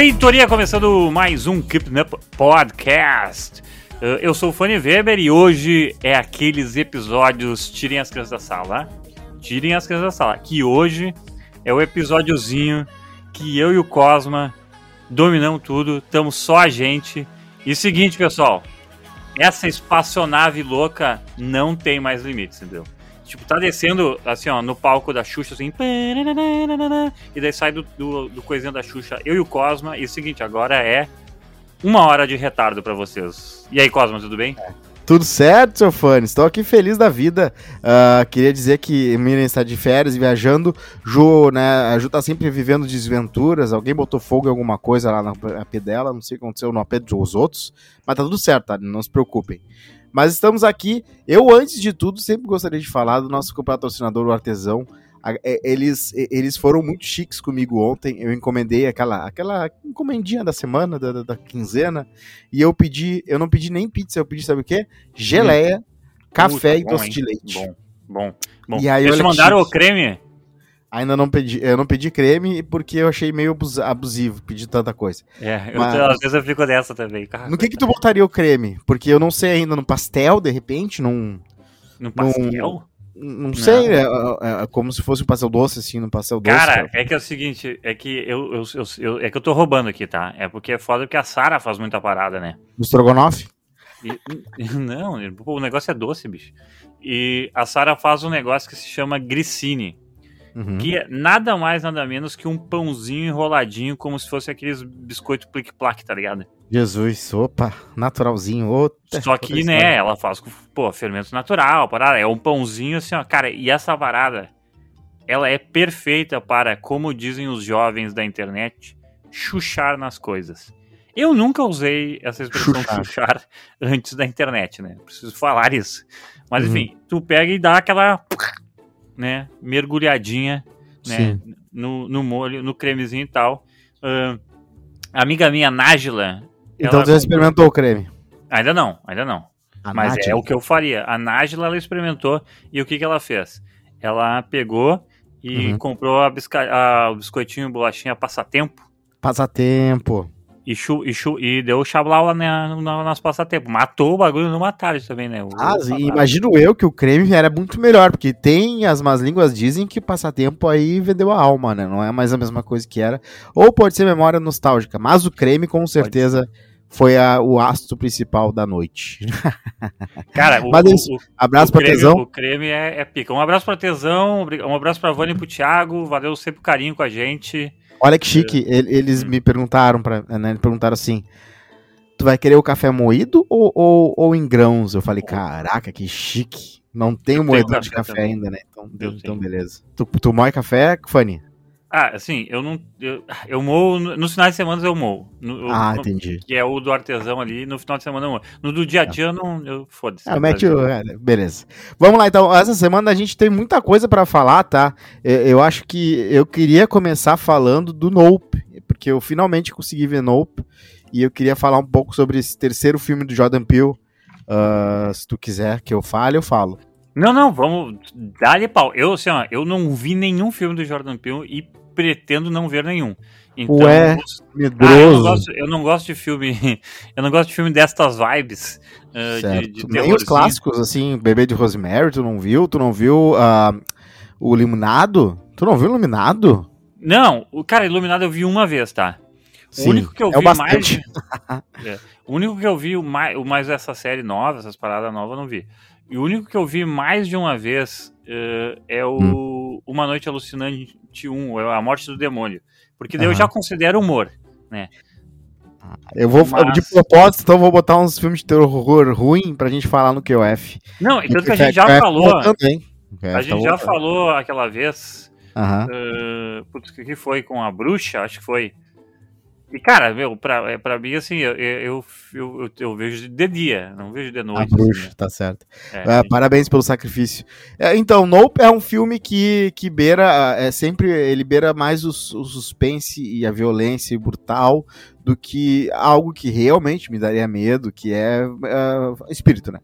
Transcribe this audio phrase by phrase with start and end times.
[0.00, 3.60] Ventoria começando mais um Keeping Up Podcast.
[4.00, 8.38] Uh, Eu sou o Fanny Weber e hoje é aqueles episódios Tirem as crianças da
[8.38, 8.88] sala.
[9.40, 10.38] Tirem as crianças da sala.
[10.38, 11.12] Que hoje
[11.64, 12.86] é o episódiozinho
[13.32, 14.54] que eu e o Cosma
[15.10, 17.26] dominamos tudo, estamos só a gente.
[17.66, 18.62] E seguinte, pessoal,
[19.36, 22.84] essa espaçonave louca não tem mais limites, entendeu?
[23.28, 25.70] Tipo, tá descendo, assim, ó, no palco da Xuxa, assim.
[27.36, 29.98] E daí sai do, do, do coisinho da Xuxa, eu e o Cosma.
[29.98, 31.06] E o seguinte, agora é
[31.84, 33.68] uma hora de retardo pra vocês.
[33.70, 34.56] E aí, Cosma, tudo bem?
[35.04, 36.18] Tudo certo, seu fã?
[36.20, 37.52] Estou aqui feliz da vida.
[37.82, 40.74] Ah, queria dizer que Miriam está de férias, viajando.
[41.04, 41.60] Ju, né,
[41.94, 43.74] a Ju tá sempre vivendo desventuras.
[43.74, 46.14] Alguém botou fogo em alguma coisa lá no AP dela.
[46.14, 47.74] Não sei o que aconteceu no AP dos outros.
[48.06, 48.78] Mas tá tudo certo, tá?
[48.78, 49.60] Não se preocupem.
[50.12, 51.04] Mas estamos aqui.
[51.26, 54.86] Eu, antes de tudo, sempre gostaria de falar do nosso patrocinador, o Artesão.
[55.44, 58.18] É- Eles, eles foram muito chiques comigo ontem.
[58.20, 62.06] Eu encomendei aquela, aquela encomendinha da semana, da, da- quinzena.
[62.52, 64.86] E eu pedi, eu não pedi nem pizza, eu pedi, sabe o quê?
[65.14, 65.84] Geleia,
[66.32, 67.54] café e doce de leite.
[67.54, 67.74] Bom,
[68.08, 68.34] bom,
[68.68, 68.78] bom.
[68.80, 70.18] E aí, Eles mandaram o creme?
[70.90, 74.94] Ainda não pedi, eu não pedi creme porque eu achei meio abus- abusivo pedir tanta
[74.94, 75.22] coisa.
[75.40, 77.26] É, eu, Mas- às vezes eu fico dessa também.
[77.26, 78.78] Cara, No que que tu botaria o creme?
[78.86, 81.38] Porque eu não sei ainda, no pastel, de repente, num...
[82.00, 82.84] No pastel?
[83.20, 86.56] Não sei, é, é- é como se fosse um pastel doce, assim, no pastel doce.
[86.56, 89.40] Cara, é que é o seguinte, é que eu, eu, eu- eu- é que eu
[89.42, 90.32] tô roubando aqui, tá?
[90.38, 92.54] É porque é foda que a Sara faz muita parada, né?
[92.78, 93.48] No estrogonofe?
[94.04, 94.18] E-
[94.78, 96.52] não, o negócio é doce, bicho.
[97.02, 99.98] E a Sara faz um negócio que se chama grissini,
[100.54, 100.78] Uhum.
[100.78, 105.48] que é nada mais, nada menos que um pãozinho enroladinho, como se fosse aqueles biscoito
[105.48, 106.44] plique-plaque, tá ligado?
[106.70, 108.68] Jesus, opa, naturalzinho.
[108.68, 109.94] Outra, Só que, outra né, história.
[109.96, 112.18] ela faz com, pô, fermento natural, parada.
[112.18, 113.24] É um pãozinho assim, ó.
[113.24, 114.50] Cara, e essa parada,
[115.26, 118.96] ela é perfeita para, como dizem os jovens da internet,
[119.30, 120.72] chuchar nas coisas.
[121.16, 123.04] Eu nunca usei essa expressão Chuchar.
[123.04, 123.42] chuchar
[123.82, 124.96] antes da internet, né?
[125.04, 126.04] Preciso falar isso.
[126.50, 126.70] Mas Uhum.
[126.70, 128.24] enfim, tu pega e dá aquela,
[129.18, 130.64] né, mergulhadinha,
[131.06, 131.38] né,
[131.72, 133.64] no, no molho, no cremezinho e tal.
[135.12, 136.42] A amiga minha, Nájila,
[136.78, 138.08] Então ela você já experimentou o creme?
[138.48, 139.46] Ainda não, ainda não.
[139.82, 141.04] A Mas é o que eu faria.
[141.04, 142.40] A Nájila, ela experimentou
[142.72, 143.60] e o que, que ela fez?
[144.00, 145.04] Ela pegou
[145.42, 145.78] e Uhum.
[145.78, 148.86] comprou a bisca- a- o biscoitinho, bolachinha passatempo
[149.20, 150.30] Passatempo.
[150.70, 153.70] E, chu, e, chu, e deu chablau lá na, na, nas passatempo.
[153.70, 155.42] Matou o bagulho numa tarde também, né?
[155.42, 159.20] O- Ah, o- imagino eu que o creme era muito melhor, porque tem, as más
[159.20, 161.86] línguas dizem que passatempo aí vendeu a alma, né?
[161.86, 163.20] Não é mais a mesma coisa que era.
[163.54, 166.46] Ou pode ser memória nostálgica, mas o creme com certeza
[166.90, 169.20] foi a- o astro principal da noite.
[170.32, 172.12] Cara, o, Mas o- isso, o- Abraço o pra creme, tesão.
[172.14, 173.32] O creme é, é pica.
[173.32, 176.04] Um abraço pra Tesão, um abraço pra Vânia e pro Thiago.
[176.06, 177.72] Valeu sempre o carinho com a gente.
[178.00, 179.28] Olha que chique, ele- eles Hum.
[179.28, 181.24] me perguntaram, pra, né, perguntaram assim,
[182.16, 184.94] tu vai querer o café moído ou, ou, ou em grãos?
[184.94, 186.78] Eu falei, caraca, que chique.
[186.92, 188.32] Não tem moedor de café também.
[188.34, 188.58] ainda, né?
[188.70, 189.80] Então, então beleza.
[189.94, 191.40] Tu, tu moe café, Fanny?
[191.90, 192.78] Ah, assim, eu não.
[193.00, 193.98] Eu, eu moo.
[193.98, 195.26] no- Nos finais de semana eu moo.
[195.40, 196.38] No- Ah, no- entendi.
[196.46, 198.40] que é o do artesão ali, no final de semana eu moo.
[198.62, 199.64] No do dia a dia eu não.
[199.64, 200.28] Eu, Foda-se.
[200.28, 200.86] Ah, mete o...
[200.86, 201.64] é, beleza.
[201.98, 202.54] Vamos lá, então.
[202.54, 204.94] Essa semana a gente tem muita coisa pra falar, tá?
[205.24, 210.20] Eu, eu acho que eu queria começar falando do Nope, porque eu finalmente consegui ver
[210.22, 210.62] Nope,
[211.10, 213.94] e eu queria falar um pouco sobre esse terceiro filme do Jordan Peele.
[214.46, 216.78] Ah, se tu quiser que eu fale, eu falo.
[217.14, 217.98] Não, não, vamos.
[218.38, 218.92] Dá-lhe pau.
[218.94, 222.84] Eu, assim, ó, eu não vi nenhum filme do Jordan Peele e pretendo não ver
[222.84, 223.16] nenhum.
[223.56, 225.22] Então, Ué, os- Ah, eu, não Medroso.
[225.22, 226.80] gosto, eu não gosto de filme.
[227.16, 228.80] Eu não gosto de filme destas vibes.
[229.12, 229.72] ah, de, certo.
[229.72, 232.68] de Nem os clássicos, assim, Bebê de Rosemary, tu não viu?
[232.68, 233.72] Tu não viu ah,
[234.38, 235.36] o Iluminado?
[235.56, 236.70] Tu não viu o Iluminado?
[237.00, 239.18] Não, o cara, Iluminado eu vi uma vez, tá?
[239.76, 241.00] O único que eu é o vi mais.
[241.84, 241.98] É.
[242.24, 245.42] O único que eu vi o mais, mais essa série nova, essas paradas novas, eu
[245.42, 245.66] não vi.
[246.08, 249.80] E o único que eu vi mais de uma vez eh, é o Hum.
[249.86, 252.60] Uma Noite Alucinante 1, é A Morte do Demônio.
[252.98, 253.38] Porque daí eu Aham.
[253.38, 254.30] já considero humor.
[256.14, 259.68] Eu vou, Mas- de propósito, então eu vou botar uns filmes de terror ruim pra
[259.70, 260.78] gente falar no QF.
[261.00, 262.30] Não, e tanto que a gente já QF falou.
[262.30, 262.84] voltando, hein?
[263.20, 265.32] QF A tá gente já falou aquela vez.
[265.56, 265.86] Aham.
[265.90, 268.20] eh, putz, que foi com a bruxa?
[268.20, 268.72] Acho que foi.
[269.70, 273.94] E, cara, meu, pra, é, pra mim, assim, eu, eu, eu, eu, vejo de dia,
[273.96, 274.70] não vejo de A noite.
[274.70, 275.66] bruxa, assim, tá certo.
[275.92, 276.04] né?
[276.06, 277.44] Ah, É, parabéns pelo sacrifício.
[277.78, 282.08] É, então, Nope é um filme que, que beira, é sempre, ele beira mais o,
[282.08, 284.86] o suspense e a violência brutal
[285.22, 289.80] do que algo que realmente me daria medo, que é ah, espírito, né?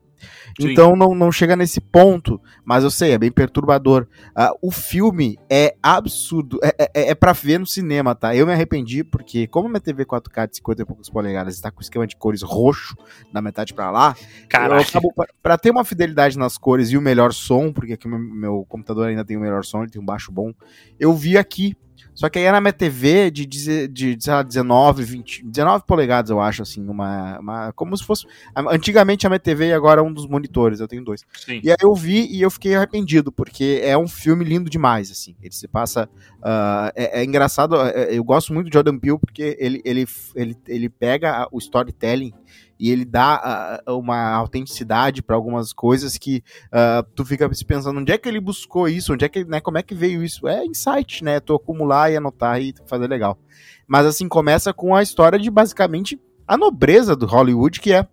[0.61, 0.73] Sim.
[0.73, 4.07] Então não, não chega nesse ponto, mas eu sei, é bem perturbador.
[4.37, 8.35] Uh, o filme é absurdo, é, é, é pra ver no cinema, tá?
[8.35, 11.81] Eu me arrependi porque, como minha TV 4K de 50 e poucos polegadas está com
[11.81, 12.97] esquema de cores roxo,
[13.33, 14.17] da metade para lá,
[14.49, 14.83] Caraca.
[14.83, 18.07] eu acabo, pra, pra, ter uma fidelidade nas cores e o melhor som, porque aqui
[18.07, 20.53] meu, meu computador ainda tem o melhor som, ele tem um baixo bom,
[20.99, 21.77] eu vi aqui
[22.15, 26.31] só que aí na minha TV de, de, de sei lá, 19, 20, 19 polegadas,
[26.31, 27.73] eu acho, assim, uma, uma.
[27.73, 28.25] Como se fosse.
[28.55, 31.23] Antigamente a minha TV e agora é um dos monitores, eu tenho dois.
[31.35, 31.61] Sim.
[31.63, 35.35] E aí eu vi e eu fiquei arrependido, porque é um filme lindo demais, assim.
[35.43, 36.09] Ele se passa.
[36.39, 40.07] Uh, é, é, engraçado, é, eu gosto muito de Jordan Peele, porque ele, ele,
[40.37, 42.33] ele, ele pega o storytelling
[42.79, 48.01] e ele dá uh, uma autenticidade para algumas coisas que uh, tu fica se pensando
[48.01, 50.49] onde é que ele buscou isso, onde é que, né, como é que veio isso?
[50.49, 51.41] É insight, né?
[51.41, 53.39] Tu acumular e anotar e fazer legal.
[53.87, 58.07] Mas assim começa com a história de basicamente a nobreza do Hollywood, que é,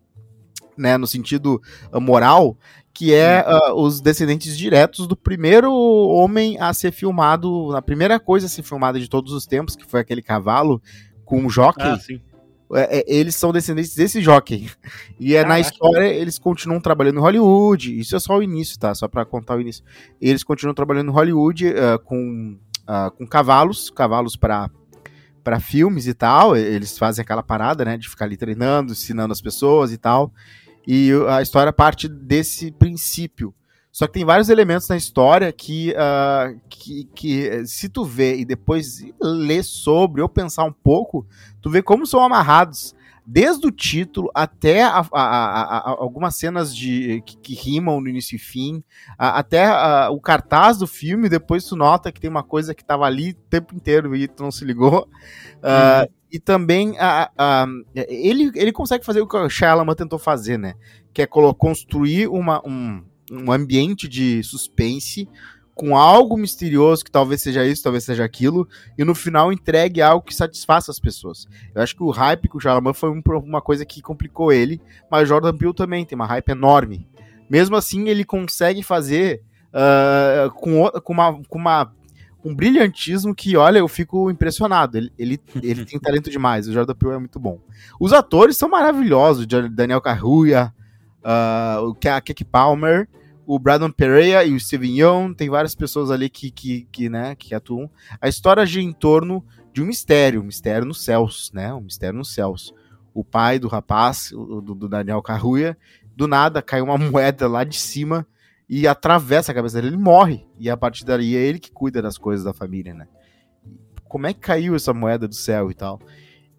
[0.77, 1.61] né, no sentido
[1.93, 2.55] moral,
[2.93, 8.45] que é uh, os descendentes diretos do primeiro homem a ser filmado, a primeira coisa
[8.45, 10.81] a ser filmada de todos os tempos, que foi aquele cavalo
[11.25, 11.83] com um jockey.
[11.83, 12.21] Ah, sim
[12.73, 14.69] é, é, eles são descendentes desse jockey.
[15.19, 17.99] E é, na história eles continuam trabalhando em Hollywood.
[17.99, 18.93] Isso é só o início, tá?
[18.95, 19.83] Só para contar o início.
[20.19, 24.69] Eles continuam trabalhando em Hollywood uh, com, uh, com cavalos, cavalos para
[25.43, 26.55] para filmes e tal.
[26.55, 30.31] Eles fazem aquela parada, né, de ficar ali treinando, ensinando as pessoas e tal.
[30.87, 33.53] E a história parte desse princípio.
[33.91, 38.45] Só que tem vários elementos na história que, uh, que, que, se tu vê e
[38.45, 41.27] depois ler sobre ou pensar um pouco,
[41.61, 42.95] tu vê como são amarrados
[43.25, 48.35] desde o título até a, a, a, algumas cenas de que, que, rimam no início
[48.35, 48.83] e fim,
[49.17, 49.69] até
[50.09, 53.35] o cartaz do filme, depois tu nota que tem uma coisa que estava ali o
[53.49, 55.07] tempo inteiro e tu não se ligou.
[55.57, 56.95] Uh, e também
[57.95, 60.75] ele, ele consegue fazer o que o Shyamalan tentou fazer, né?
[61.13, 65.27] Que é construir uma, um, um ambiente de suspense
[65.73, 68.67] com algo misterioso que talvez seja isso, talvez seja aquilo,
[68.97, 71.47] e no final entregue algo que satisfaça as pessoas.
[71.73, 75.27] Eu acho que o hype com o Jalaman foi uma coisa que complicou ele, mas
[75.27, 77.07] Jordan Peele também tem uma hype enorme.
[77.49, 79.41] Mesmo assim, ele consegue fazer
[79.73, 81.91] uh, com, com, uma, com uma
[82.43, 84.97] um brilhantismo que, olha, eu fico impressionado.
[84.97, 86.67] Ele, ele, ele tem talento demais.
[86.67, 87.59] O Jordan Peele é muito bom.
[87.99, 89.45] Os atores são maravilhosos.
[89.71, 90.73] Daniel Kaluuya,
[91.23, 93.07] uh, o Keke Palmer
[93.53, 97.35] o Brandon Pereira e o Steven Yeun, tem várias pessoas ali que, que, que, né,
[97.35, 97.91] que atuam.
[98.21, 102.17] A história gira em torno de um mistério, um mistério nos céus, né, um mistério
[102.17, 102.73] nos céus.
[103.13, 105.77] O pai do rapaz, do, do Daniel Carruia,
[106.15, 108.25] do nada cai uma moeda lá de cima
[108.69, 110.47] e atravessa a cabeça dele, ele morre.
[110.57, 113.05] E a partir daí é ele que cuida das coisas da família, né.
[114.05, 115.99] Como é que caiu essa moeda do céu e tal?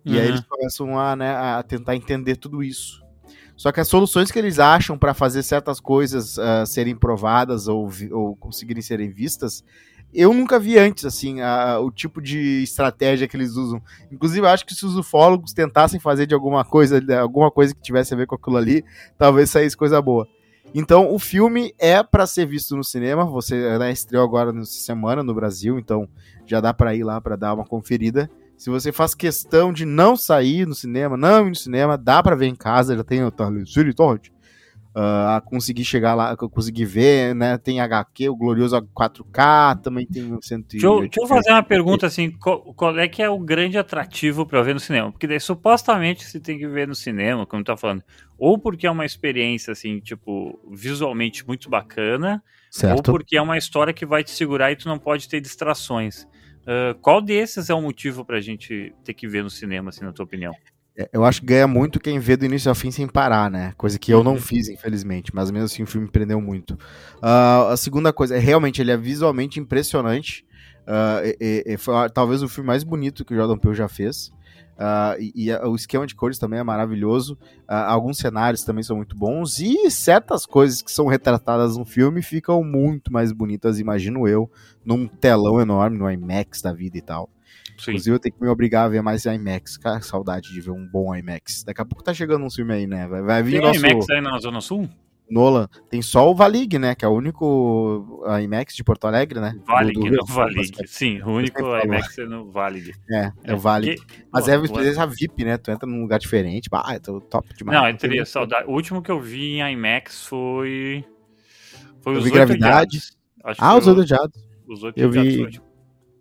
[0.05, 0.21] E uhum.
[0.21, 3.02] aí eles começam a, né, a tentar entender tudo isso.
[3.63, 7.89] Só que as soluções que eles acham para fazer certas coisas uh, serem provadas ou,
[8.11, 9.63] ou conseguirem serem vistas,
[10.13, 13.81] eu nunca vi antes, assim, a, o tipo de estratégia que eles usam.
[14.11, 17.81] Inclusive, acho que se os ufólogos tentassem fazer de alguma coisa, de alguma coisa que
[17.81, 18.85] tivesse a ver com aquilo ali,
[19.17, 20.27] talvez saísse coisa boa.
[20.75, 23.25] Então, o filme é para ser visto no cinema.
[23.27, 26.09] Você né, estreou agora nessa semana no Brasil, então
[26.45, 28.29] já dá para ir lá para dar uma conferida.
[28.63, 32.37] Se você faz questão de não sair no cinema, não ir no cinema, dá para
[32.37, 33.33] ver em casa, já tem o
[33.67, 34.29] Cine Torrent.
[34.95, 37.59] Uh, conseguir chegar lá, conseguir ver, né?
[37.59, 40.69] Tem HQ, o glorioso 4K, também tem o 180.
[40.79, 44.47] Deixa, deixa eu fazer uma pergunta assim: qual, qual, é que é o grande atrativo
[44.47, 45.11] para ver no cinema?
[45.11, 48.05] Porque daí, supostamente você tem que ver no cinema, como tá falando,
[48.39, 53.09] ou porque é uma experiência assim, tipo, visualmente muito bacana, certo.
[53.09, 56.29] ou porque é uma história que vai te segurar e tu não pode ter distrações.
[56.63, 60.13] Uh, qual desses é o motivo pra gente ter que ver no cinema, assim, na
[60.13, 60.55] tua opinião?
[60.97, 63.73] É, eu acho que ganha muito quem vê do início ao fim sem parar, né?
[63.77, 64.41] Coisa que eu não uhum.
[64.41, 66.75] fiz, infelizmente, mas mesmo assim o filme me prendeu muito.
[67.17, 70.45] Uh, a segunda coisa, é realmente, ele é visualmente impressionante.
[70.83, 74.33] Uh, e, e, foi talvez o filme mais bonito que o Jordan Peele já fez.
[74.83, 77.35] Uh, e, e, o esquema de cores também é maravilhoso.
[77.69, 79.61] Uh, alguns cenários também são muito bons.
[79.61, 84.51] E certas coisas que são retratadas no filme ficam muito mais bonitas, imagino eu,
[84.85, 87.31] num telão enorme, no IMAX da vida e tal.
[87.79, 87.93] Sim.
[87.93, 89.77] Inclusive, eu tenho que me obrigar a ver mais IMAX.
[89.77, 91.63] Cara, saudade de ver um bom IMAX.
[91.63, 93.07] Daqui a pouco tá chegando um filme aí, né?
[93.07, 93.79] Vai, vai vir Tem nosso...
[93.79, 94.89] IMAX aí na Zona Sul?
[95.33, 95.67] Nolan.
[95.89, 96.95] Tem só o Valig, né?
[96.95, 99.57] Que é o único IMAX de Porto Alegre, né?
[99.67, 100.71] Valig, do, do não Valig.
[100.87, 102.93] Sim, o único IMAX é no Valig.
[103.11, 103.97] É, é o Valig.
[103.97, 104.25] Porque...
[104.31, 105.57] Mas é uma experiência VIP, né?
[105.57, 106.69] Tu entra num lugar diferente.
[106.71, 107.79] Ah, é top demais.
[107.79, 108.69] Não, eu teria saudade.
[108.69, 111.05] O último que eu vi em IMAX foi.
[112.03, 113.01] Foi os Gravidade.
[113.59, 114.45] ah, os Oito Odiados.
[114.69, 115.61] Os Oito eu vi...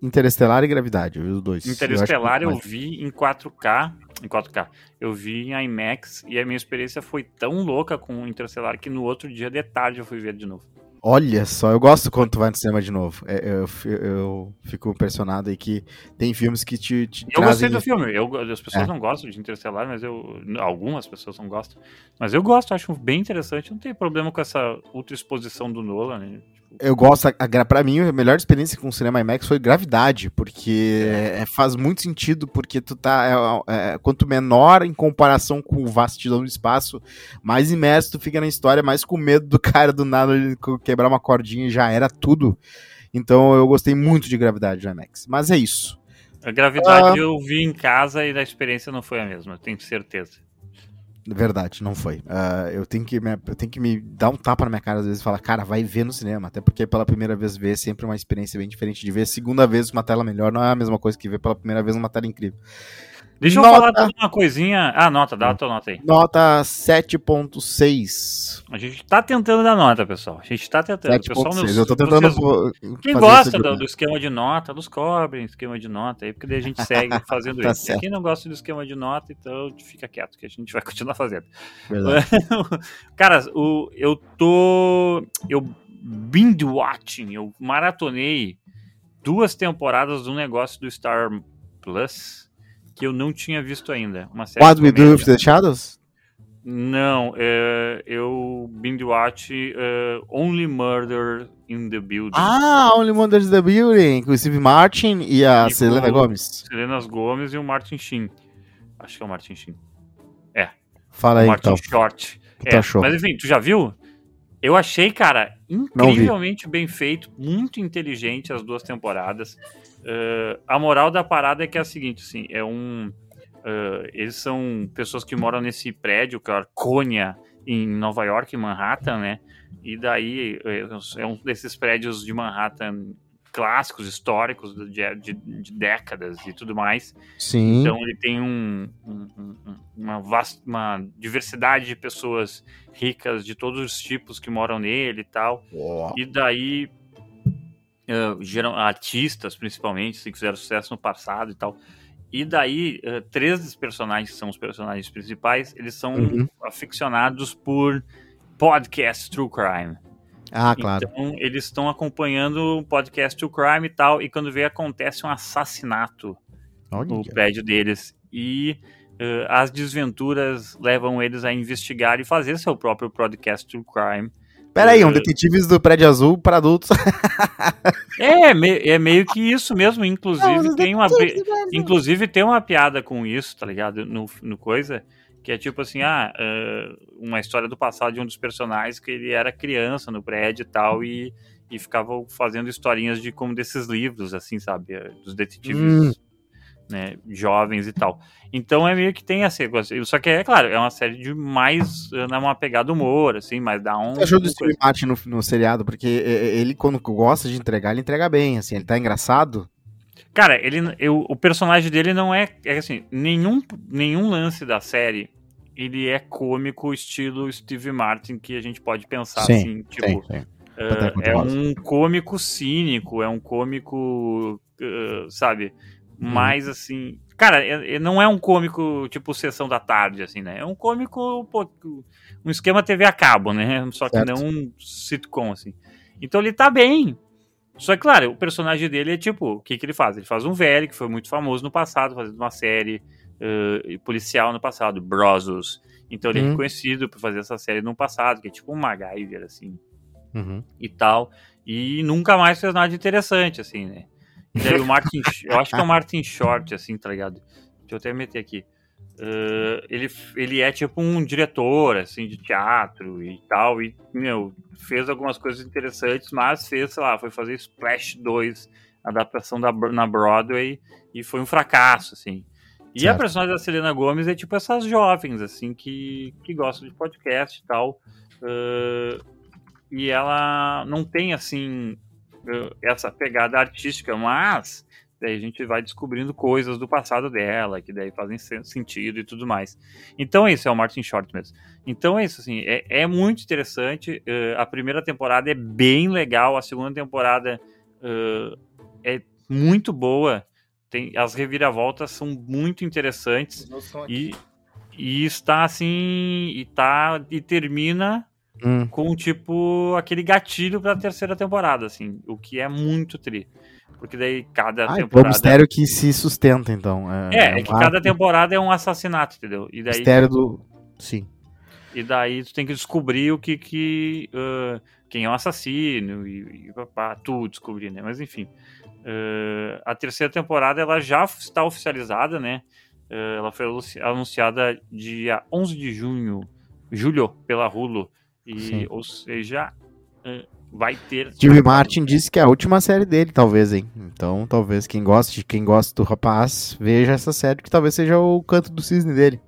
[0.01, 1.65] Interestelar e Gravidade, eu vi os dois.
[1.65, 3.93] Interestelar eu, eu, vi em 4K,
[4.24, 4.67] em 4K.
[5.00, 9.03] Eu vi em IMAX e a minha experiência foi tão louca com Interestelar que no
[9.03, 10.63] outro dia de tarde eu fui ver de novo.
[11.03, 13.25] Olha só, eu gosto quando tu vai no cinema de novo.
[13.27, 15.84] É, eu, eu, eu fico impressionado aí que
[16.15, 18.13] tem filmes que te, te Eu gostei do filme.
[18.13, 18.88] Eu, as pessoas é.
[18.88, 20.39] não gostam de Interestelar, mas eu.
[20.60, 21.81] Algumas pessoas não gostam.
[22.20, 23.72] Mas eu gosto, acho bem interessante.
[23.72, 26.41] Não tem problema com essa ultra exposição do Nolan, né?
[26.80, 31.06] Eu gosto, a, pra mim, a melhor experiência com o cinema IMAX foi Gravidade, porque
[31.06, 35.88] é, faz muito sentido, porque tu tá, é, é, quanto menor em comparação com o
[35.88, 37.01] vastidão do espaço,
[37.44, 40.34] mais imerso tu fica na história, mais com medo do cara do nada
[40.84, 42.58] quebrar uma cordinha e já era tudo.
[43.13, 45.28] Então eu gostei muito de Gravidade no IMAX.
[45.28, 46.00] Mas é isso.
[46.44, 49.80] A Gravidade ah, eu vi em casa e a experiência não foi a mesma, tenho
[49.80, 50.40] certeza.
[51.28, 52.18] Verdade, não foi.
[52.18, 55.00] Uh, eu, tenho que me, eu tenho que me dar um tapa na minha cara
[55.00, 56.48] às vezes e falar, cara, vai ver no cinema.
[56.48, 59.28] Até porque pela primeira vez ver é sempre uma experiência bem diferente de ver.
[59.28, 61.96] Segunda vez uma tela melhor não é a mesma coisa que ver pela primeira vez
[61.96, 62.60] uma tela incrível.
[63.42, 63.88] Deixa nota...
[63.88, 64.94] eu falar uma coisinha.
[64.96, 66.00] Ah, nota, dá a tua nota aí.
[66.06, 68.64] Nota 7.6.
[68.70, 70.40] A gente tá tentando dar nota, pessoal.
[70.40, 71.20] A gente tá tentando.
[71.20, 71.76] 7.6.
[71.76, 72.30] Eu tô tentando.
[72.30, 73.00] Vocês...
[73.02, 76.60] Quem gosta do, do, esquema de nota, nos cobrem esquema de nota aí, porque daí
[76.60, 77.82] a gente segue fazendo tá isso.
[77.82, 78.00] Certo.
[78.00, 81.16] Quem não gosta do esquema de nota, então fica quieto, que a gente vai continuar
[81.16, 81.48] fazendo.
[83.18, 85.26] Cara, o, eu tô.
[85.50, 85.68] Eu
[86.00, 88.60] binge watching, eu maratonei
[89.24, 91.32] duas temporadas do negócio do Star
[91.82, 92.50] Plus
[93.01, 94.29] que eu não tinha visto ainda.
[94.31, 96.00] Uma série What We Do With The Shadows?
[96.63, 102.34] Não, é, eu binge watch uh, Only Murder in the Building.
[102.36, 106.63] Ah, Only Murder in the Building, com o Steve Martin e a e Selena Gomes.
[106.70, 108.29] Selena Gomes e o Martin Sheen.
[109.00, 109.75] Acho que é o Martin Sheen.
[110.53, 110.70] É.
[111.10, 111.77] Fala aí, Martin então.
[111.77, 112.39] Short.
[112.60, 113.01] Que é, achou?
[113.01, 113.91] Mas enfim, tu já viu?
[114.62, 119.56] Eu achei, cara, incrivelmente bem feito, muito inteligente as duas temporadas.
[120.01, 123.12] Uh, a moral da parada é que é a seguinte, assim, é um...
[123.58, 128.60] Uh, eles são pessoas que moram nesse prédio, que é Arconia, em Nova York, em
[128.60, 129.39] Manhattan, né?
[129.84, 130.88] E daí é,
[131.18, 133.13] é um desses prédios de Manhattan
[133.51, 137.13] clássicos, históricos de, de, de, décadas e tudo mais.
[137.38, 137.82] Sim.
[137.82, 138.89] Então ele tem um,
[140.01, 145.25] uma, vasta, uma diversidade de pessoas ricas de todos os tipos que moram nele e
[145.25, 145.63] tal.
[145.72, 146.12] Oh.
[146.17, 146.89] E daí
[148.10, 151.77] uh, geram artistas, principalmente, que fizeram sucesso no passado e tal.
[152.31, 156.48] E daí, uh, três dos personagens que são os personagens principais, eles são uhum.
[156.63, 158.03] aficionados por
[158.58, 159.98] podcast True Crime.
[160.51, 161.08] Ah, claro.
[161.10, 165.29] Então, eles estão acompanhando o podcast True Crime e tal, e quando vê, acontece um
[165.29, 166.38] assassinato
[166.91, 167.08] Olha.
[167.08, 168.15] no prédio deles.
[168.31, 168.77] E
[169.48, 174.32] as desventuras levam eles a investigar e fazer seu próprio podcast True Crime.
[174.74, 176.90] Pera aí, um Detetives do Prédio Azul para adultos.
[178.18, 178.51] é,
[178.90, 180.06] é meio que isso mesmo.
[180.06, 181.08] Inclusive, Não, tem uma,
[181.74, 184.06] inclusive tem uma piada com isso, tá ligado?
[184.06, 185.04] No, no coisa.
[185.44, 186.32] Que é tipo assim, ah,
[187.20, 190.66] uma história do passado de um dos personagens que ele era criança no prédio e
[190.66, 191.34] tal, e,
[191.70, 194.98] e ficava fazendo historinhas de como desses livros, assim, sabe?
[195.25, 196.12] Dos detetives hum.
[196.92, 198.20] Né, jovens e tal.
[198.54, 199.64] Então é meio que tem essa
[200.04, 202.10] Só que é claro, é uma série de mais.
[202.12, 204.16] Né, uma pegada humor, assim, mas dá um.
[204.16, 205.86] Você achou do Steve Martin no, no seriado?
[205.86, 209.70] Porque ele, quando gosta de entregar, ele entrega bem, assim, ele tá engraçado.
[210.34, 215.30] Cara, ele, eu, o personagem dele não é, é assim, nenhum, nenhum lance da série
[215.76, 220.22] ele é cômico estilo Steve Martin que a gente pode pensar sim, assim, tipo, sim,
[220.28, 220.46] sim.
[220.78, 225.74] Uh, é um cômico cínico, é um cômico, uh, sabe,
[226.22, 226.30] hum.
[226.30, 230.60] mais assim, cara, é, é, não é um cômico tipo sessão da tarde assim, né?
[230.60, 231.70] É um cômico pô,
[232.46, 233.88] um esquema TV a cabo, né?
[233.92, 234.28] Só que certo.
[234.28, 235.74] não um sitcom assim.
[236.22, 237.18] Então ele tá bem,
[237.82, 240.16] só que, claro, o personagem dele é tipo, o que, que ele faz?
[240.16, 243.01] Ele faz um velho que foi muito famoso no passado, fazendo uma série
[243.42, 245.82] uh, policial no passado, Brosos.
[246.10, 246.48] Então ele é uhum.
[246.50, 249.80] é reconhecido por fazer essa série no passado, que é tipo um MacGyver, assim,
[250.32, 250.63] uhum.
[250.80, 251.32] e tal.
[251.66, 254.06] E nunca mais fez nada de interessante, assim, né?
[254.53, 257.41] Daí o Martin, eu acho que é o Martin Short, assim, tá ligado?
[257.81, 258.65] Deixa eu até meter aqui.
[259.20, 264.53] Uh, ele, ele é tipo um diretor assim de teatro e tal e meu
[264.88, 268.70] fez algumas coisas interessantes mas fez sei lá foi fazer Splash 2
[269.03, 270.79] adaptação da na Broadway
[271.13, 272.46] e foi um fracasso assim
[272.96, 273.15] e certo.
[273.15, 277.60] a personagem da Selena Gomes é tipo essas jovens assim que, que gostam de podcast
[277.60, 278.00] e tal
[278.41, 279.24] uh,
[279.91, 281.98] e ela não tem assim
[282.82, 284.86] essa pegada artística mas
[285.22, 289.46] daí a gente vai descobrindo coisas do passado dela, que daí fazem sentido e tudo
[289.46, 289.78] mais.
[290.18, 291.56] Então é isso, é o Martin Short mesmo.
[291.86, 294.24] Então é isso, assim, é, é muito interessante.
[294.28, 297.62] Uh, a primeira temporada é bem legal, a segunda temporada
[298.02, 298.60] uh,
[299.04, 300.44] é muito boa.
[300.90, 303.70] Tem, as reviravoltas são muito interessantes.
[304.10, 304.32] E,
[304.98, 306.52] e está assim.
[306.56, 307.24] E tá.
[307.30, 308.28] E termina
[308.63, 308.86] Hum.
[308.88, 312.20] com tipo aquele gatilho pra terceira temporada, assim.
[312.27, 313.48] O que é muito tri.
[313.98, 315.27] Porque daí cada Ah, então é um temporada.
[315.29, 317.08] mistério que se sustenta, então.
[317.31, 319.67] É, é um que cada temporada é um assassinato, entendeu?
[319.72, 320.60] E daí, Mistério do.
[321.00, 321.27] Sim.
[321.96, 324.29] e daí tu tem que descobrir o que que.
[324.34, 324.79] ah,
[325.10, 328.01] quem é o assassino e, e papá, tu descobrir, né?
[328.01, 328.48] Mas enfim.
[329.05, 332.62] Ah, a terceira temporada ela já está oficializada, né?
[333.10, 336.41] Ah, ela foi anunci- anunciada dia 11 de junho,
[336.91, 338.10] julho, pela Hulu.
[338.46, 338.88] E, Sim.
[338.90, 339.72] ou seja,
[340.72, 341.34] vai ter.
[341.34, 343.90] Steve Martin disse que é a última série dele, talvez, hein?
[343.96, 348.42] Então, talvez quem goste, quem gosta do rapaz, veja essa série, que talvez seja o
[348.44, 349.40] canto do cisne dele.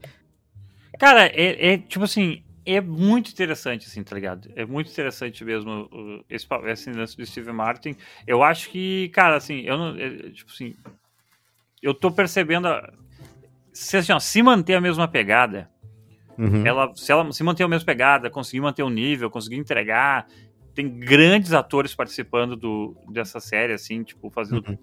[0.99, 4.49] Cara, é, é, tipo assim, é muito interessante, assim, tá ligado?
[4.55, 5.89] É muito interessante mesmo
[6.29, 7.95] esse, esse lance do Steve Martin.
[8.27, 9.95] Eu acho que, cara, assim, eu não.
[9.97, 10.75] é, tipo assim,
[11.81, 12.67] eu tô percebendo.
[12.67, 12.93] a-
[13.73, 15.69] se, assim, ó, se manter a mesma pegada,
[16.37, 16.65] Uhum.
[16.65, 20.27] ela, se ela se manter a mesma pegada, conseguir manter o nível, conseguir entregar.
[20.73, 24.67] Tem grandes atores participando do, dessa série, assim, tipo, fazendo.
[24.67, 24.77] Uhum.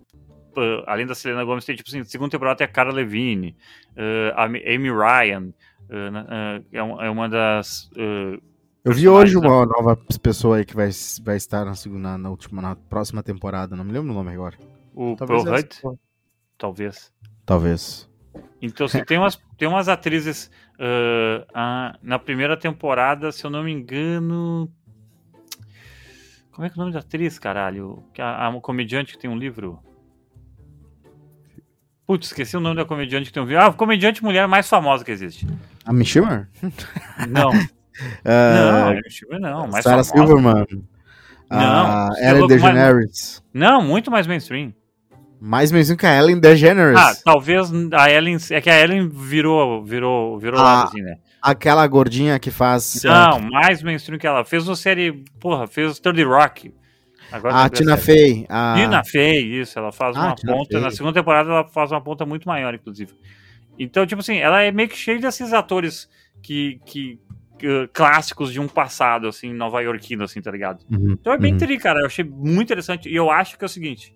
[0.57, 3.57] uh, além da Selena Gomez, tem, tipo assim, segunda temporada tem a Cara Levine,
[3.97, 5.49] uh, a Amy Ryan,
[5.89, 7.91] uh, uh, é, um- é uma das.
[7.97, 8.41] uh,
[8.85, 10.91] Eu vi hoje uma nova pessoa aí que vai,
[11.25, 14.57] vai estar na, segunda, na, última, na próxima temporada, não me lembro o nome agora.
[14.95, 15.99] o Talvez Pearl essa Hut, for.
[16.57, 17.13] talvez.
[17.45, 18.09] Talvez.
[18.63, 20.51] Então, assim, tem umas, tem umas atrizes.
[20.75, 24.71] uh, ah, na primeira temporada, se eu não me engano.
[26.53, 28.05] Como é que é o nome da atriz, caralho?
[28.19, 29.81] A, a comediante que tem um livro.
[32.07, 33.63] Putz, esqueci o nome da comediante que tem um livro.
[33.63, 35.47] Ah, a comediante mulher mais famosa que existe.
[35.85, 36.49] A Mishima?
[37.29, 37.51] Não,
[38.25, 38.93] Ah,
[39.31, 40.27] não, não, mais Sarah famosa.
[40.27, 40.67] Silverman.
[41.51, 43.43] Não, é Ellen DeGeneres.
[43.53, 44.73] Não, muito mais mainstream.
[45.41, 46.99] Mais mesmo que a Ellen DeGeneres.
[46.99, 48.37] Ah, talvez a Ellen.
[48.51, 51.17] É que a Ellen virou, virou, virou Ah, lado, assim, né?
[51.41, 53.03] Aquela gordinha que faz.
[53.03, 54.45] Não, mais mainstream que ela.
[54.45, 55.25] Fez uma série.
[55.41, 56.75] Porra, fez 30 Rock.
[57.33, 58.19] Agora A lembrei Tina série.
[58.19, 58.47] Fey.
[58.51, 58.75] A...
[58.77, 59.79] Tina Fey, isso.
[59.79, 60.73] Ela faz Ah, uma Tina ponta.
[60.73, 60.81] Fey.
[60.81, 63.15] Na segunda temporada ela faz uma ponta muito maior, inclusive.
[63.79, 66.09] Então, tipo assim, ela é meio que cheia desses atores
[66.43, 66.79] que.
[66.85, 67.19] que
[67.59, 70.83] que, clássicos de um passado, assim, nova-iorquino, assim, tá ligado?
[70.91, 71.59] Uhum, Então é bem uhum.
[71.59, 72.01] tri, cara.
[72.01, 73.07] Eu achei muito interessante.
[73.07, 74.15] E eu acho que é o seguinte: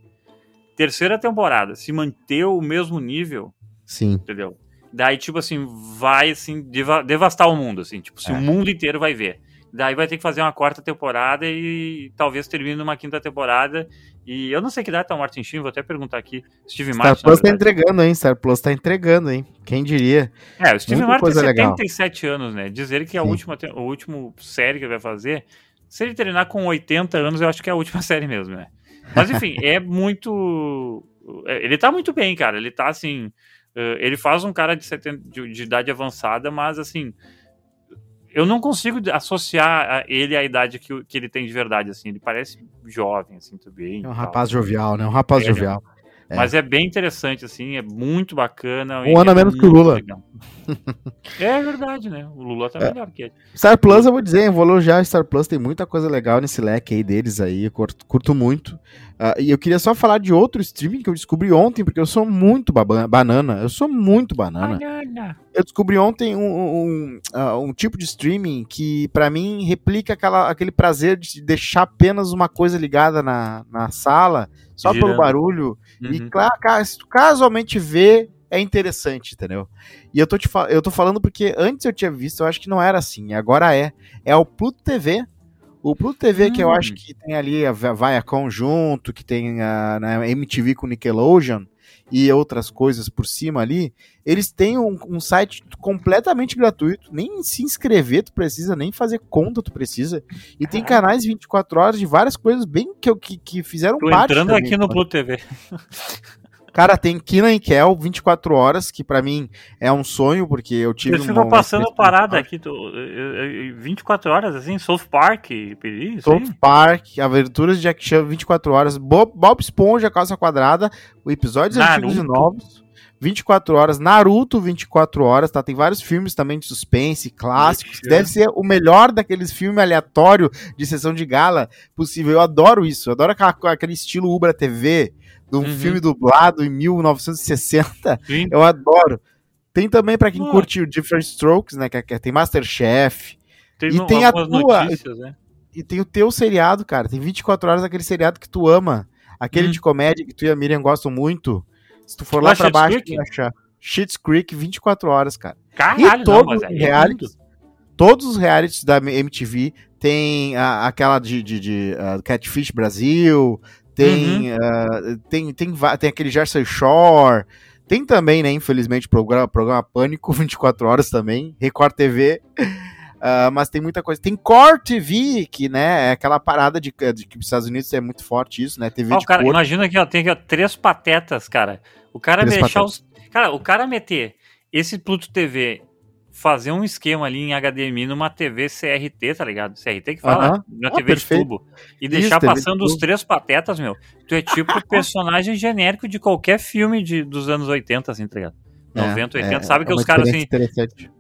[0.76, 3.52] terceira temporada, se manter o mesmo nível,
[3.87, 4.14] Sim.
[4.14, 4.56] entendeu?
[4.92, 5.66] Daí, tipo assim,
[5.98, 8.34] vai assim, deva- devastar o mundo, assim, tipo, se É.
[8.34, 9.40] o mundo inteiro vai ver.
[9.72, 13.88] Daí vai ter que fazer uma quarta temporada e talvez termine uma quinta temporada.
[14.24, 16.44] E eu não sei que data é o Martin Sheen, vou até perguntar aqui.
[16.68, 17.22] Steve Star Martin.
[17.24, 18.14] Plus tá entregando, hein?
[18.14, 19.44] Star Plus tá entregando, hein?
[19.64, 20.30] Quem diria?
[20.60, 21.70] É, o Steve Muita Martin tem coisa legal.
[21.76, 22.68] 77 anos, né?
[22.70, 23.28] Dizer que a Sim.
[23.28, 25.44] última, a última série que ele vai fazer,
[25.88, 28.68] se ele terminar com 80 anos, eu acho que é a última série mesmo, né?
[29.14, 31.04] Mas enfim, é muito.
[31.46, 32.56] é, Ele tá muito bem, cara.
[32.56, 33.32] Ele tá assim.
[33.74, 37.12] eh, Ele faz um cara de, 70, de, de idade avançada, mas assim.
[38.32, 42.08] Eu não consigo associar a ele à idade que, que ele tem de verdade, assim.
[42.08, 43.94] Ele parece jovem, assim, tudo bem.
[43.94, 44.12] É um e tal.
[44.12, 45.06] rapaz jovial, né?
[45.06, 45.82] Um rapaz É, jovial.
[46.28, 46.34] É.
[46.34, 49.02] Mas é bem interessante, assim, é muito bacana.
[49.02, 49.94] Um ano a é menos que o Lula.
[49.94, 50.20] legal.
[51.38, 52.29] É verdade, né?
[52.35, 53.33] O Lula tá melhor que ele.
[53.55, 56.61] Star Plus, eu vou dizer, eu vou elogiar Star Plus, tem muita coisa legal nesse
[56.61, 58.79] leque aí deles aí, eu curto, curto muito.
[59.18, 62.07] Ah, e eu queria só falar de outro streaming que eu descobri ontem, porque eu
[62.07, 64.79] sou muito banana, eu sou muito banana.
[64.79, 65.37] Banana.
[65.55, 70.50] Eu descobri ontem um, um, ah, um tipo de streaming que, pra mim, replica aquela,
[70.50, 75.18] aquele prazer de deixar apenas uma coisa ligada na, na sala, só pelo Girando.
[75.18, 76.29] barulho, e Uhum.
[76.29, 79.68] claro, se tu casualmente vê, é interessante, entendeu?
[80.12, 82.68] E eu tô, te eu tô falando porque antes eu tinha visto, eu acho que
[82.68, 83.92] não era assim, agora é.
[84.24, 85.24] É o Pluto TV.
[85.82, 86.72] O Pluto TV, que eu Hum.
[86.72, 91.64] acho que tem ali a Viacom junto, que tem a né, MTV com Nickelodeon
[92.10, 93.92] e outras coisas por cima ali,
[94.24, 99.62] eles têm um, um site completamente gratuito, nem se inscrever tu precisa, nem fazer conta
[99.62, 100.22] tu precisa,
[100.58, 104.32] e tem canais 24 horas de várias coisas bem que, que, que fizeram Tô parte
[104.32, 104.88] entrando da aqui no infância.
[104.88, 105.40] Pluto TV.
[106.74, 109.48] Cara, tem Kina e Kel 24 horas, que pra mim
[109.80, 113.72] é um sonho, porque eu tive uma- ficam uma passando parada aqui, tô, eh, eh,
[113.78, 116.54] 24 horas, assim, South Park, isso South aí.
[116.60, 120.90] Park, Aventuras de Jack Chan 24 horas, Bob, Bob Esponja, Calça Quadrada,
[121.24, 122.08] o episódios Naruto.
[122.08, 122.83] antigos e novos,
[123.20, 125.62] 24 horas, Naruto 24 horas, tá?
[125.62, 128.09] Tem vários filmes também de suspense, clássicos, Ixi.
[128.09, 132.33] deve ser o melhor daqueles filmes aleatório de sessão de gala possível.
[132.33, 135.14] Eu adoro isso, eu adoro aquela- aquele estilo Ubra TV,
[135.50, 135.79] de um Uhum.
[135.79, 138.48] filme dublado em 1960, Sim.
[138.50, 139.20] Eu adoro.
[139.72, 141.88] Tem também pra quem curte o Different Strokes, né?
[141.88, 143.37] Que, que tem Masterchef.
[143.79, 145.35] Tem, E no- tem a tua- notícias, né?
[145.74, 147.09] E tem o teu seriado, cara.
[147.09, 149.09] Tem 24 horas daquele seriado que tu ama.
[149.40, 149.70] Aquele Hum.
[149.72, 151.64] de comédia que tu e a Miriam gostam muito,
[152.06, 153.12] se tu for Lá lá pra baixo, Creek?
[153.12, 153.54] tu vai achar.
[153.80, 155.56] Schitt's Creek 24 horas, cara.
[155.74, 157.38] Caralho, e não, todos mas os aí é realities,
[157.96, 163.60] todos os realities da MTV tem a- aquela de, de, de, ah, Catfish Brasil,
[163.94, 164.58] tem, Uhum.
[164.60, 167.44] ah, tem, tem, va- tem aquele Jersey Shore,
[167.86, 172.40] tem também, né, infelizmente, programa, programa Pânico 24 horas também, Record TV,
[173.26, 174.20] ah, mas tem muita coisa.
[174.20, 177.98] Tem Core TV, que, né, é aquela parada de, de que os Estados Unidos é
[178.00, 179.48] muito forte isso, né, TV Ó, de cara, cor.
[179.50, 181.80] imagina que ó, tem aqui, ó, três patetas, cara.
[182.12, 182.98] O cara Três deixar patetas.
[183.00, 183.30] os.
[183.30, 184.34] Cara, o cara meter
[184.70, 185.80] esse Pluto TV,
[186.30, 189.74] fazer um esquema ali em HDMI numa TV CRT, tá ligado?
[189.74, 190.64] CRT que fala, Aham.
[190.68, 191.42] na Ah, TV perfeito.
[191.42, 191.66] de tubo.
[192.00, 193.96] E deixar TV de passando os três patetas, meu.
[194.28, 198.37] Tu é tipo o personagem genérico de qualquer filme de, dos anos 80, assim, tá
[198.38, 198.54] ligado?
[198.94, 199.62] 90, 80.
[199.64, 200.46] Sabe que É, uma os caras, assim,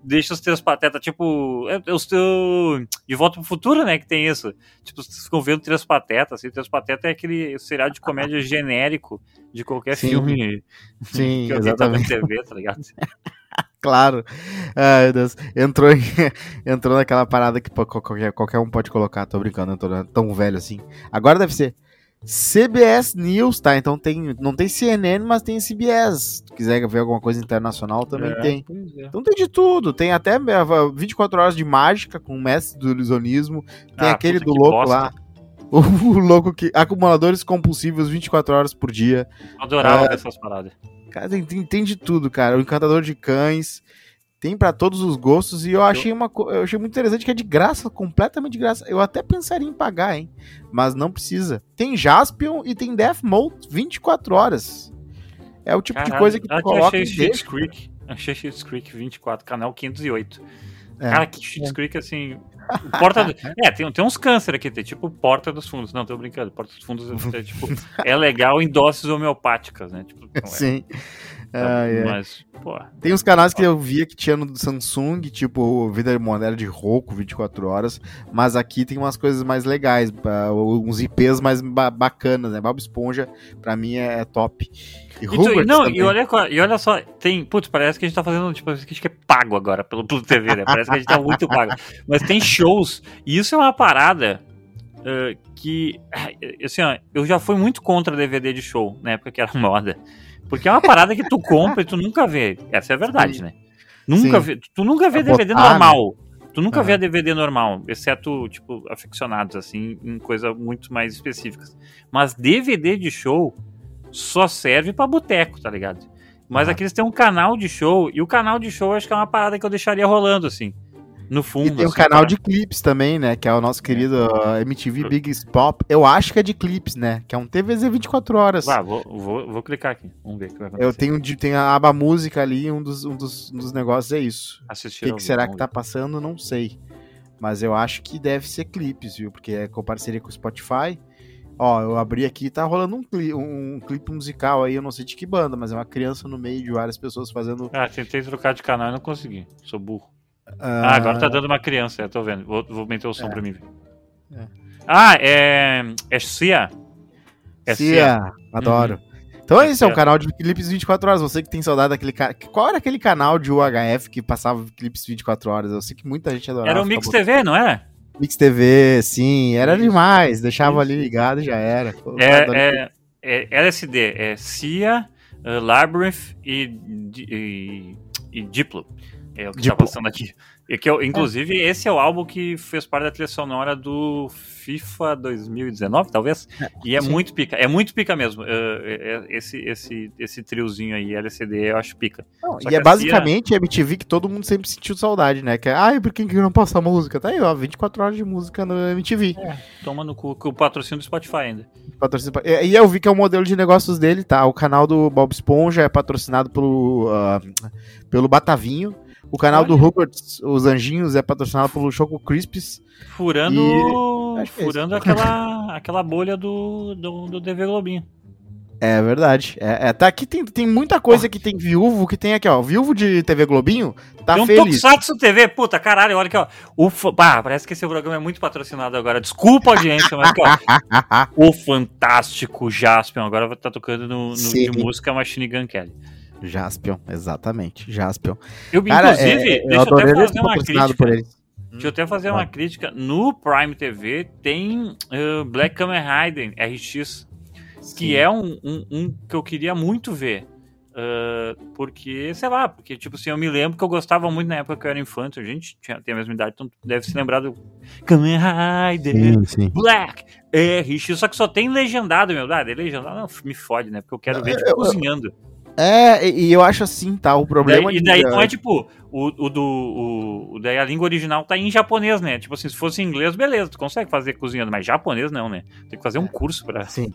[0.02, 4.06] deixa os três patetas, tipo, é, é os teu De Volta pro Futuro, né, que
[4.06, 4.54] tem isso.
[4.82, 9.20] Tipo, vocês ficam vendo três patetas, assim, três patetas é aquele seriado de comédia genérico
[9.52, 10.10] de qualquer Sim.
[10.10, 10.62] filme
[11.02, 12.08] Sim, que alguém tá exatamente.
[12.08, 12.80] TV, tá ligado?
[13.80, 14.24] Claro.
[14.74, 15.36] Ai, meu Deus.
[15.54, 16.00] Entrou, em-
[16.64, 19.26] entrou naquela parada que qualquer, qualquer um pode colocar.
[19.26, 20.80] Tô brincando, não tô tão velho assim.
[21.12, 21.74] Agora deve ser
[22.24, 23.76] CBS News, tá?
[23.76, 26.22] Então tem, não tem CNN, mas tem CBS.
[26.22, 28.64] Se tu quiser ver alguma coisa internacional, também É, tem.
[28.98, 29.04] é.
[29.06, 29.92] Então tem de tudo.
[29.92, 30.40] Tem até eh,
[30.94, 33.62] 24 horas de mágica com o mestre do ilusionismo.
[33.98, 34.94] Tem Ah, aquele do louco bosta.
[34.94, 35.12] lá.
[35.70, 36.70] O louco que.
[36.72, 39.26] Acumuladores compulsivos 24 horas por dia.
[39.58, 40.14] Adorava É.
[40.14, 40.72] essas paradas.
[41.10, 42.56] Cara, tem, tem, tem de tudo, cara.
[42.56, 43.82] O Encantador de Cães.
[44.44, 45.64] Tem pra todos os gostos.
[45.64, 48.84] E eu achei, uma, eu achei muito interessante que é de graça, completamente de graça.
[48.86, 50.28] Eu até pensaria em pagar, hein?
[50.70, 51.62] Mas não precisa.
[51.74, 54.92] Tem Jaspion e tem Death Note 24 horas.
[55.64, 57.46] É o tipo de Caralho, coisa que tu coloca achei deixa.
[57.46, 57.90] Creek.
[58.06, 60.42] Achei Schitt's Creek 24, canal 508.
[61.00, 61.08] É.
[61.10, 62.36] Cara, que Schitt's Creek, assim...
[63.00, 65.94] Porta do- É, tem, tem uns câncer aqui, tem tipo Porta dos Fundos.
[65.94, 66.50] Não, tô brincando.
[66.50, 67.66] Porta dos Fundos é, tipo,
[68.04, 70.04] é legal em doses homeopáticas, né?
[70.04, 70.44] Tipo, é.
[70.46, 70.84] Sim.
[71.54, 72.04] Ai.
[72.04, 76.56] Mas, pô, Tem uns canais que eu via que tinha no Samsung, tipo Vida Moderna
[76.56, 78.00] de Roku 24 horas,
[78.32, 80.12] mas aqui tem umas coisas mais legais,
[80.52, 82.60] uns IPs mais ba- bacanas, né?
[82.60, 83.28] Bob Esponja,
[83.62, 84.68] pra mim, é, é top.
[85.20, 87.44] E, E, tu- não, e olha, e olha só, tem.
[87.44, 88.52] Putz, parece que a gente tá fazendo.
[88.52, 90.64] Tipo, parece que a gente é pago agora pelo Pluto TV, né?
[90.64, 91.72] Parece que a gente tá muito pago.
[92.08, 93.00] Mas tem shows.
[93.24, 94.42] E isso é uma parada
[95.04, 96.00] eh, que.
[96.64, 99.96] Assim, ó, eu já fui muito contra DVD de show na época que era moda.
[100.48, 102.58] Porque é uma parada que tu compra e tu nunca vê.
[102.70, 103.52] Essa é a verdade, né?
[104.06, 104.46] Nunca Sim.
[104.46, 104.60] vê.
[104.74, 106.14] Tu nunca vê Pra DVD botar, normal.
[106.52, 106.86] Tu nunca Aham.
[106.86, 111.76] vê DVD normal, exceto, tipo, aficionados, assim, em coisas muito mais específicas.
[112.12, 113.56] Mas DVD de show
[114.12, 116.06] só serve pra boteco, tá ligado?
[116.48, 119.12] Mas aqui eles têm um canal de show, e o canal de show acho que
[119.12, 120.72] é uma parada que eu deixaria rolando, assim.
[121.30, 121.66] No fundo.
[121.66, 123.34] E tem um assim, canal pra- de clipes também, né?
[123.36, 125.84] Que é o nosso querido uh, MTV Big Pop.
[125.88, 127.22] Eu acho que é de clipes, né?
[127.26, 128.68] Que é um TVZ 24 horas.
[128.68, 130.10] Ah, vou, vou, vou clicar aqui.
[130.22, 130.86] Vamos ver o que vai acontecer.
[130.88, 134.12] Eu tenho, de- tem a aba música ali, um dos, um dos, um dos negócios
[134.12, 134.62] é isso.
[134.68, 136.20] O Assistir que, ao que vivo, será que tá passando?
[136.20, 136.78] Não sei.
[137.40, 139.30] Mas eu acho que deve ser clipes, viu?
[139.30, 140.98] Porque é com parceria com o Spotify.
[141.58, 145.04] Ó, eu abri aqui tá rolando um, cli um clipe musical aí, eu não sei
[145.04, 147.70] de que banda, mas é uma criança no meio de várias pessoas fazendo.
[147.72, 149.46] Ah, tentei trocar de canal e não consegui.
[149.62, 150.08] Sou burro.
[150.60, 152.44] Ah, Ah, agora tá dando uma criança, eu tô vendo.
[152.44, 153.30] Vou, vou meter o som É.
[153.30, 153.62] pra mim ver.
[154.36, 154.46] É.
[154.86, 155.82] Ah, é.
[156.10, 156.70] É Cia.
[157.66, 158.98] É Cia, adoro.
[159.42, 159.96] Então é É isso, é um Cia.
[159.96, 161.22] canal de clipes 24 horas.
[161.22, 162.34] Você que tem saudade daquele cara.
[162.34, 165.70] Qual era aquele canal de UHF que passava clipes 24 horas?
[165.72, 166.70] Eu sei que muita gente adorava.
[166.70, 167.86] Era o Mix botando- TV, não era?
[168.20, 170.40] Mix TV, sim, era demais.
[170.40, 171.92] Deixava ali ligado e já era.
[171.92, 172.60] Pô, adorei.
[172.60, 172.90] É,
[173.22, 175.08] é, é LSD, é Cia,
[175.44, 176.70] uh, Labyrinth e,
[177.18, 177.96] e,
[178.32, 178.86] e Diplo.
[179.36, 179.76] É o que Diplo.
[179.78, 180.32] tá passando aqui.
[180.68, 184.28] E que eu, inclusive, esse é o álbum que fez parte da trilha sonora do
[184.30, 186.48] FIFA 2019, talvez.
[186.84, 187.10] E é sim.
[187.10, 187.56] muito pica.
[187.56, 188.42] É muito pica mesmo.
[188.44, 192.24] Uh, é- é- esse, esse, esse triozinho aí, LCD, eu acho pica.
[192.42, 195.58] Não, e que é basicamente a MTV que todo mundo sempre sentiu saudade, né?
[195.58, 197.18] Que é, ai, por que que não passa música?
[197.20, 199.36] Tá aí, ó, 24 horas de música no MTV.
[199.82, 201.68] Toma no cu com o patrocínio do Spotify ainda.
[201.98, 204.46] Patrocina- E e eu vi que é o modelo de negócios dele, tá?
[204.46, 207.40] O canal do Bob Esponja é patrocinado pelo, ah,
[208.08, 208.94] pelo Batavinho.
[209.34, 209.82] O canal do Olha.
[209.82, 212.80] Rugrats, Os Anjinhos, é patrocinado pelo Choco Crisps.
[213.16, 213.60] Furando,
[214.36, 218.06] que é furando aquela, aquela bolha do, do, do TV Globinho.
[218.80, 219.56] É verdade.
[219.60, 222.62] É, é, tá aqui tem, tem muita coisa que tem viúvo, que tem aqui, ó.
[222.62, 223.92] Viúvo de TV Globinho
[224.24, 224.80] tá Tem um feliz.
[224.80, 226.46] Tokusatsu TV, puta, caralho, olha aqui, ó.
[226.76, 229.20] O, bah, parece que esse programa é muito patrocinado agora.
[229.20, 231.26] Desculpa, audiência, mas aqui, ó.
[231.34, 235.92] o fantástico Jaspion agora estar tocando no, no de música Machine Gun Kelly.
[236.42, 237.90] Jaspion, exatamente.
[237.90, 238.36] Jaspion.
[238.72, 240.94] Eu, Cara, inclusive, é, eu deixa eu até fazer uma crítica.
[240.96, 241.44] por eles.
[241.72, 242.90] Deixa eu até fazer uma crítica.
[242.92, 247.26] No Prime TV tem uh, Black Kamen Rider RX.
[247.96, 250.46] que é um, um, um que eu queria muito ver.
[250.96, 254.54] Uh, porque, sei lá, porque, tipo assim, eu me lembro que eu gostava muito na
[254.58, 255.40] época que eu era infante.
[255.40, 257.52] A gente tinha, tem a mesma idade, então deve se lembrar do
[258.06, 259.68] Kamen Rider, Sim, sim.
[259.70, 262.50] Black, RX, só que só tem legendado, meu.
[262.52, 264.00] Ah, de legendado não, me fode, né?
[264.02, 265.34] Porque eu quero ver, tipo, Eu- eu- cozinhando.
[265.76, 267.34] É, e e eu acho assim, tá?
[267.36, 269.60] O problema Daí- e de- daí não é tipo, o, o do.
[269.62, 272.38] O, o- daí a língua original tá em japonês, né?
[272.38, 275.64] Tipo assim, se fosse em inglês, beleza, tu consegue fazer cozinhando, mas japonês não, né?
[275.90, 276.84] Tem que fazer um curso pra.
[276.86, 277.12] Sim.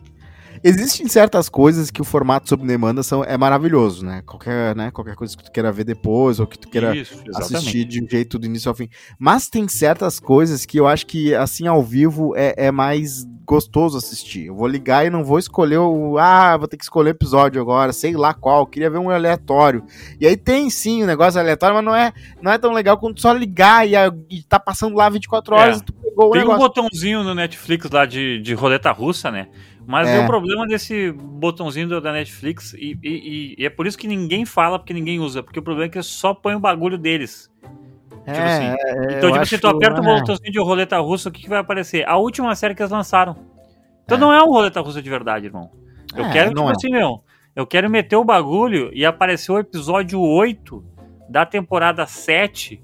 [0.62, 4.22] Existem certas coisas que o formato sob demanda são, é maravilhoso, né?
[4.26, 4.90] Qualquer, né?
[4.90, 8.08] Qualquer coisa que tu queira ver depois, ou que tu queira Isso, assistir de um
[8.08, 8.88] jeito do início ao fim.
[9.18, 13.98] Mas tem certas coisas que eu acho que, assim, ao vivo é, é mais gostoso
[13.98, 14.46] assistir.
[14.46, 16.18] Eu vou ligar e não vou escolher o.
[16.18, 18.66] Ah, vou ter que escolher episódio agora, sei lá qual.
[18.66, 19.82] Queria ver um aleatório.
[20.20, 23.20] E aí tem sim o negócio aleatório, mas não é, não é tão legal quando
[23.20, 23.94] só ligar e,
[24.30, 25.80] e tá passando lá 24 horas É.
[25.80, 25.92] e tu
[26.32, 26.58] Tem um negócio.
[26.60, 29.48] botãozinho no Netflix lá de, de roleta russa, né?
[29.86, 30.20] Mas É.
[30.20, 34.78] o problema desse botãozinho da Netflix, e, e- e- é por isso que ninguém fala,
[34.78, 37.50] porque ninguém usa, porque o problema é que só põe o bagulho deles.
[38.26, 40.14] É, assim, é, Então, tipo, se tu aperta o é.
[40.20, 42.06] botãozinho de roleta russa, o que, que vai aparecer?
[42.08, 43.34] A última série que eles lançaram.
[44.04, 44.20] Então É.
[44.20, 45.70] não é um roleta russa de verdade, irmão.
[46.14, 47.24] Eu É, quero, não tipo assim, meu,
[47.56, 50.84] eu quero meter o bagulho e aparecer o episódio 8
[51.28, 52.82] da temporada 7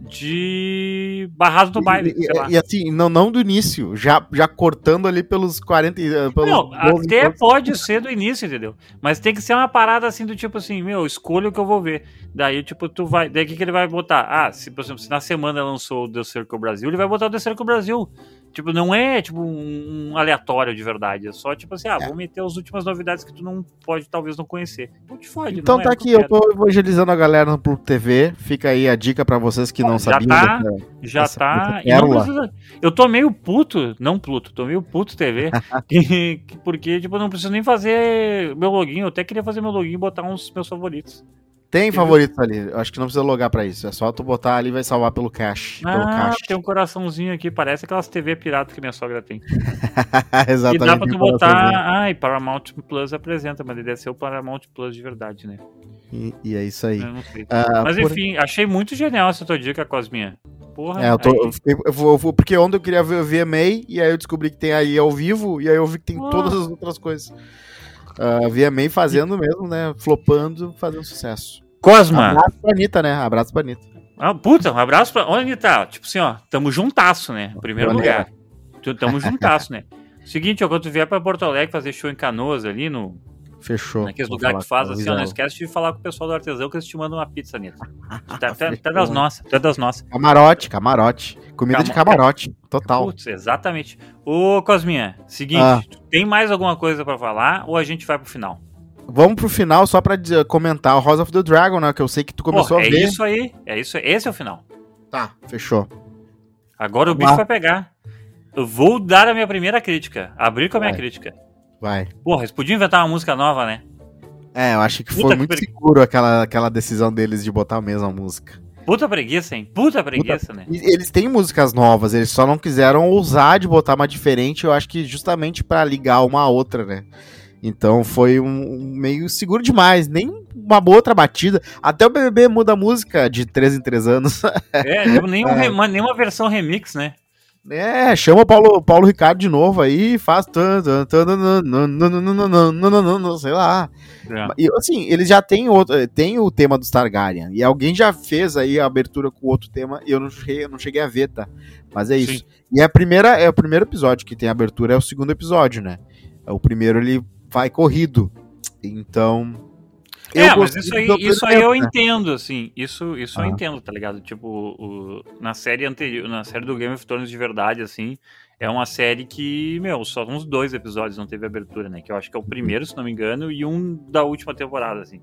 [0.00, 5.22] de Barrados do Baile, E, e- assim, não, não do início, já, já cortando ali
[5.22, 6.00] pelos 40.
[6.00, 7.38] e, eh, Pelos Não, 12 até minutos.
[7.38, 8.74] pode ser do início, entendeu?
[9.00, 11.66] Mas tem que ser uma parada assim do tipo assim, meu, escolha o que eu
[11.66, 12.04] vou ver.
[12.34, 13.28] Daí, tipo, tu vai.
[13.28, 14.22] Daí o que, que ele vai botar?
[14.28, 17.26] Ah, se, por exemplo, se na semana lançou o The Circle Brasil, ele vai botar
[17.26, 18.08] o The Circle Brasil.
[18.58, 21.28] Tipo, não é tipo um, um aleatório de verdade.
[21.28, 24.36] É só tipo assim, ah, vou meter as últimas novidades que tu não pode, talvez,
[24.36, 24.90] não conhecer.
[25.08, 25.60] Não te fode.
[25.60, 28.32] Então não tá é aqui, eu tô evangelizando a galera no Pluto TV.
[28.36, 30.28] Fica aí a dica pra vocês que não Já sabiam.
[30.28, 30.56] tá.
[30.58, 31.80] dessa- Já essa- tá.
[31.84, 32.16] pérola.
[32.24, 35.50] precisa- eu tô meio puto, não Pluto, tô meio puto TV.
[35.88, 38.98] que- que- porque, tipo, eu não preciso nem fazer meu login.
[39.02, 41.24] Eu até queria fazer meu login e botar uns meus favoritos.
[41.70, 42.56] Tem favoritos ali.
[42.58, 43.86] Eu acho que não precisa logar pra isso.
[43.86, 45.82] É só tu botar ali e vai salvar pelo cache.
[45.82, 46.38] pelo Ah, cache.
[46.46, 49.42] tem um coraçãozinho aqui, parece aquelas TV pirata que minha sogra tem.
[50.48, 50.82] Exatamente.
[50.82, 51.70] e dá pra tu botar.
[52.00, 55.58] Ai, Paramount Plus apresenta, mas ele deve ser o Paramount Plus de verdade, né?
[56.10, 57.00] E, e é isso aí.
[57.50, 60.38] Ah, Mas por- enfim, achei muito genial essa tua dica, Cosminha.
[60.74, 63.16] Porra, É, eu tô, eu fiquei- eu vou, eu vou- porque ontem eu queria ver
[63.20, 65.98] o VMA e aí eu descobri que tem aí ao vivo e aí eu vi
[65.98, 67.30] que tem todas as outras coisas.
[68.18, 69.94] Uh, VMA fazendo mesmo, né?
[69.98, 71.62] Flopando, fazendo sucesso.
[71.80, 72.30] Cosma!
[72.30, 73.14] Abraço pra Anitta, né?
[73.14, 73.86] Abraço pra Anitta.
[74.18, 75.28] Ah, puta, um abraço pra.
[75.28, 75.86] Onde tá?
[75.86, 77.52] Tipo assim, ó, tamo juntasso, né?
[77.56, 78.18] Em primeiro Maneiro.
[78.18, 78.96] lugar.
[78.98, 79.84] Tamo juntasso, né?
[80.24, 83.16] Seguinte, ó, quando tu vier pra Porto Alegre fazer show em Canoas ali, no,
[83.60, 84.04] Fechou.
[84.04, 86.70] naqueles lugares que faz assim, ó, não esquece de falar com o pessoal do artesão
[86.70, 87.76] que eles te mandam uma pizza, Nito.
[87.78, 88.92] Tá, tá, tá Fechou.
[88.92, 90.02] das nossas, tá das nossas.
[90.02, 91.38] Camarote, camarote.
[91.56, 92.54] Comida de Cama- camarote.
[92.70, 93.04] Total.
[93.06, 93.98] Putz, exatamente.
[94.24, 95.80] Ô, Cosminha, seguinte, Ah.
[96.10, 98.60] tem mais alguma coisa pra falar ou a gente vai pro final?
[99.08, 101.92] Vamos pro final só pra dizer- comentar o House of the Dragon, né?
[101.92, 103.04] Que eu sei que tu começou Pô, a é ver.
[103.04, 104.62] isso aí, é isso, esse é o final.
[105.10, 105.88] Tá, fechou.
[106.78, 107.36] Agora o Vamos bicho lá.
[107.36, 107.90] vai pegar.
[108.54, 111.00] Eu vou dar a minha primeira crítica, abrir com a minha Vai.
[111.00, 111.34] crítica.
[111.80, 112.08] Vai.
[112.24, 113.82] Porra, eles podiam inventar uma música nova, né?
[114.54, 117.52] É, eu acho que Puta foi que muito peri- seguro aquela, aquela decisão deles de
[117.52, 118.60] botar a mesma música.
[118.84, 119.70] Puta preguiça, hein?
[119.74, 120.64] Puta preguiça, né?
[120.70, 124.72] E Eles têm músicas novas, eles só não quiseram ousar de botar uma diferente, eu
[124.72, 127.04] acho que justamente pra ligar uma a outra, né?
[127.62, 131.60] Então foi um, meio seguro demais, nem uma boa outra batida.
[131.82, 134.42] Até o BBB muda a música de 3 em 3 anos.
[134.72, 137.14] É, tipo, nenhum re- uma- nenhuma versão remix, né?
[137.70, 140.46] É, chama o Paulo, Paulo Ricardo de novo aí e faz.
[143.38, 143.90] Sei lá.
[144.30, 144.46] É.
[144.56, 147.50] E assim, eles já têm outro, tem o tema dos Targaryen.
[147.52, 150.00] E alguém já fez aí a abertura com outro tema.
[150.06, 151.48] E eu não cheguei, eu não cheguei a ver, tá?
[151.94, 152.38] Mas é isso.
[152.38, 152.44] Sim.
[152.72, 155.82] E é, a primeira, é o primeiro episódio que tem abertura, é o segundo episódio,
[155.82, 155.98] né?
[156.46, 158.30] O primeiro ele vai corrido.
[158.82, 159.67] Então,
[160.34, 161.78] é, mas isso aí, isso aí eu né?
[161.78, 162.70] entendo, assim.
[162.76, 163.48] Isso, isso eu Ah.
[163.48, 164.20] entendo, tá ligado?
[164.20, 164.46] Tipo,
[164.78, 168.18] o- na série anterior, na série do Game of Thrones de verdade, assim,
[168.60, 172.02] é uma série que, meu, só uns dois episódios não teve abertura, né?
[172.02, 174.54] Que eu acho que é o primeiro, se não me engano, e um da última
[174.54, 175.20] temporada, assim.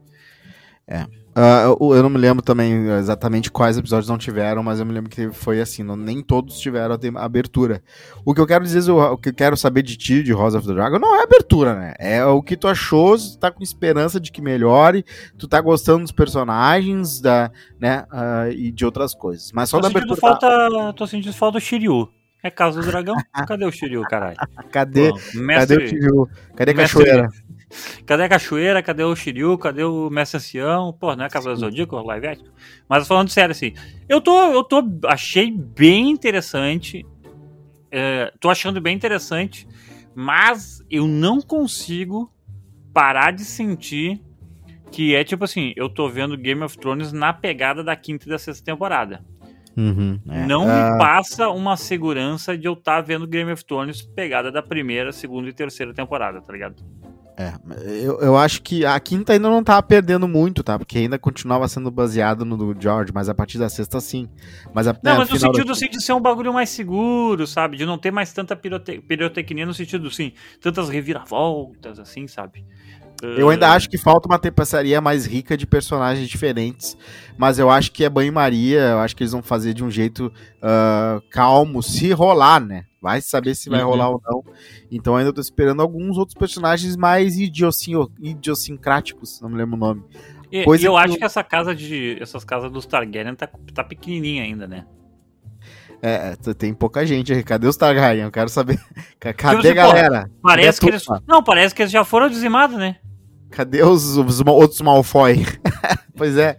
[1.37, 4.93] Ah, eu, eu não me lembro também exatamente quais episódios não tiveram, mas eu me
[4.93, 7.83] lembro que foi assim, não- nem todos tiveram a abertura.
[8.23, 10.65] O que eu quero dizer, o, que eu quero saber de ti, de House of
[10.65, 11.93] the Dragon, não é abertura, né?
[11.99, 15.03] É o que tu achou, se tu tá com esperança de que melhore,
[15.37, 19.51] tu tá gostando dos personagens, da, né, ah, e de outras coisas.
[19.53, 22.07] Mas só Tô da abertura, falta, tô sentindo falta do Shiryu.
[22.41, 23.15] É Casa do Dragão?
[23.47, 24.37] Cadê o Shiryu, caralho?
[24.71, 26.29] cadê, Pô, cadê mestre, o Shiryu?
[26.55, 27.29] Cadê a mestre- cachoeira?
[28.05, 28.81] Cadê a cachoeira?
[28.81, 29.57] Cadê o Shiryu?
[29.57, 30.93] Cadê o Mestre Ancião?
[30.93, 32.47] Pô, não é Cavaleiro Zodíaco, live action?
[32.87, 33.73] Mas falando sério, assim,
[34.07, 37.05] eu tô, eu tô, achei bem interessante,
[37.91, 39.67] é, tô achando bem interessante,
[40.13, 42.31] Mas eu não consigo
[42.93, 44.21] parar de sentir
[44.91, 48.29] que é tipo assim, eu tô vendo Game of Thrones na pegada da quinta e
[48.29, 49.21] da sexta temporada.
[49.75, 50.45] Uhum, é.
[50.45, 54.61] Não Ah, me passa uma segurança de eu estar vendo Game of Thrones pegada da
[54.61, 56.81] primeira, segunda e terceira temporada, tá ligado?
[57.37, 57.53] É,
[58.01, 60.79] eu, eu acho que a quinta ainda não tava perdendo muito, tá?
[60.79, 64.29] Porque ainda continuava sendo baseado no do George, mas a partir da sexta sim.
[64.73, 66.69] Mas a, Não, é, mas no final da- sentido assim, de ser um bagulho mais
[66.69, 67.75] seguro, sabe?
[67.75, 72.65] De não ter mais tanta pirote pirotecnia no sentido, assim, tantas reviravoltas, assim, sabe?
[73.21, 76.97] Eu ainda acho que falta uma tapeçaria mais rica de personagens diferentes,
[77.37, 80.31] mas eu acho que é banho-maria, eu acho que eles vão fazer de um jeito
[80.61, 82.85] ah, calmo, se rolar, né?
[83.01, 83.89] Vai saber se vai Uhum.
[83.89, 84.43] rolar ou não.
[84.91, 90.03] Então ainda tô esperando alguns outros personagens mais idiosincráticos, não me lembro o nome.
[90.51, 92.17] E, e eu que acho que essa casa de.
[92.21, 94.85] Essas casas dos Targaryen tá, tá pequenininha ainda, né?
[96.05, 97.43] É, é, tem pouca gente aí.
[97.43, 98.25] Cadê os Targaryen?
[98.25, 98.79] Eu quero saber.
[99.19, 100.31] Ca- Cadê assim, a galera?
[100.41, 101.05] Parece que Cadê a eles.
[101.05, 101.23] turma?
[101.27, 102.97] Não, parece que eles já foram dizimados, né?
[103.49, 105.45] Cadê os, os outros Malfoy?
[106.15, 106.57] pois é.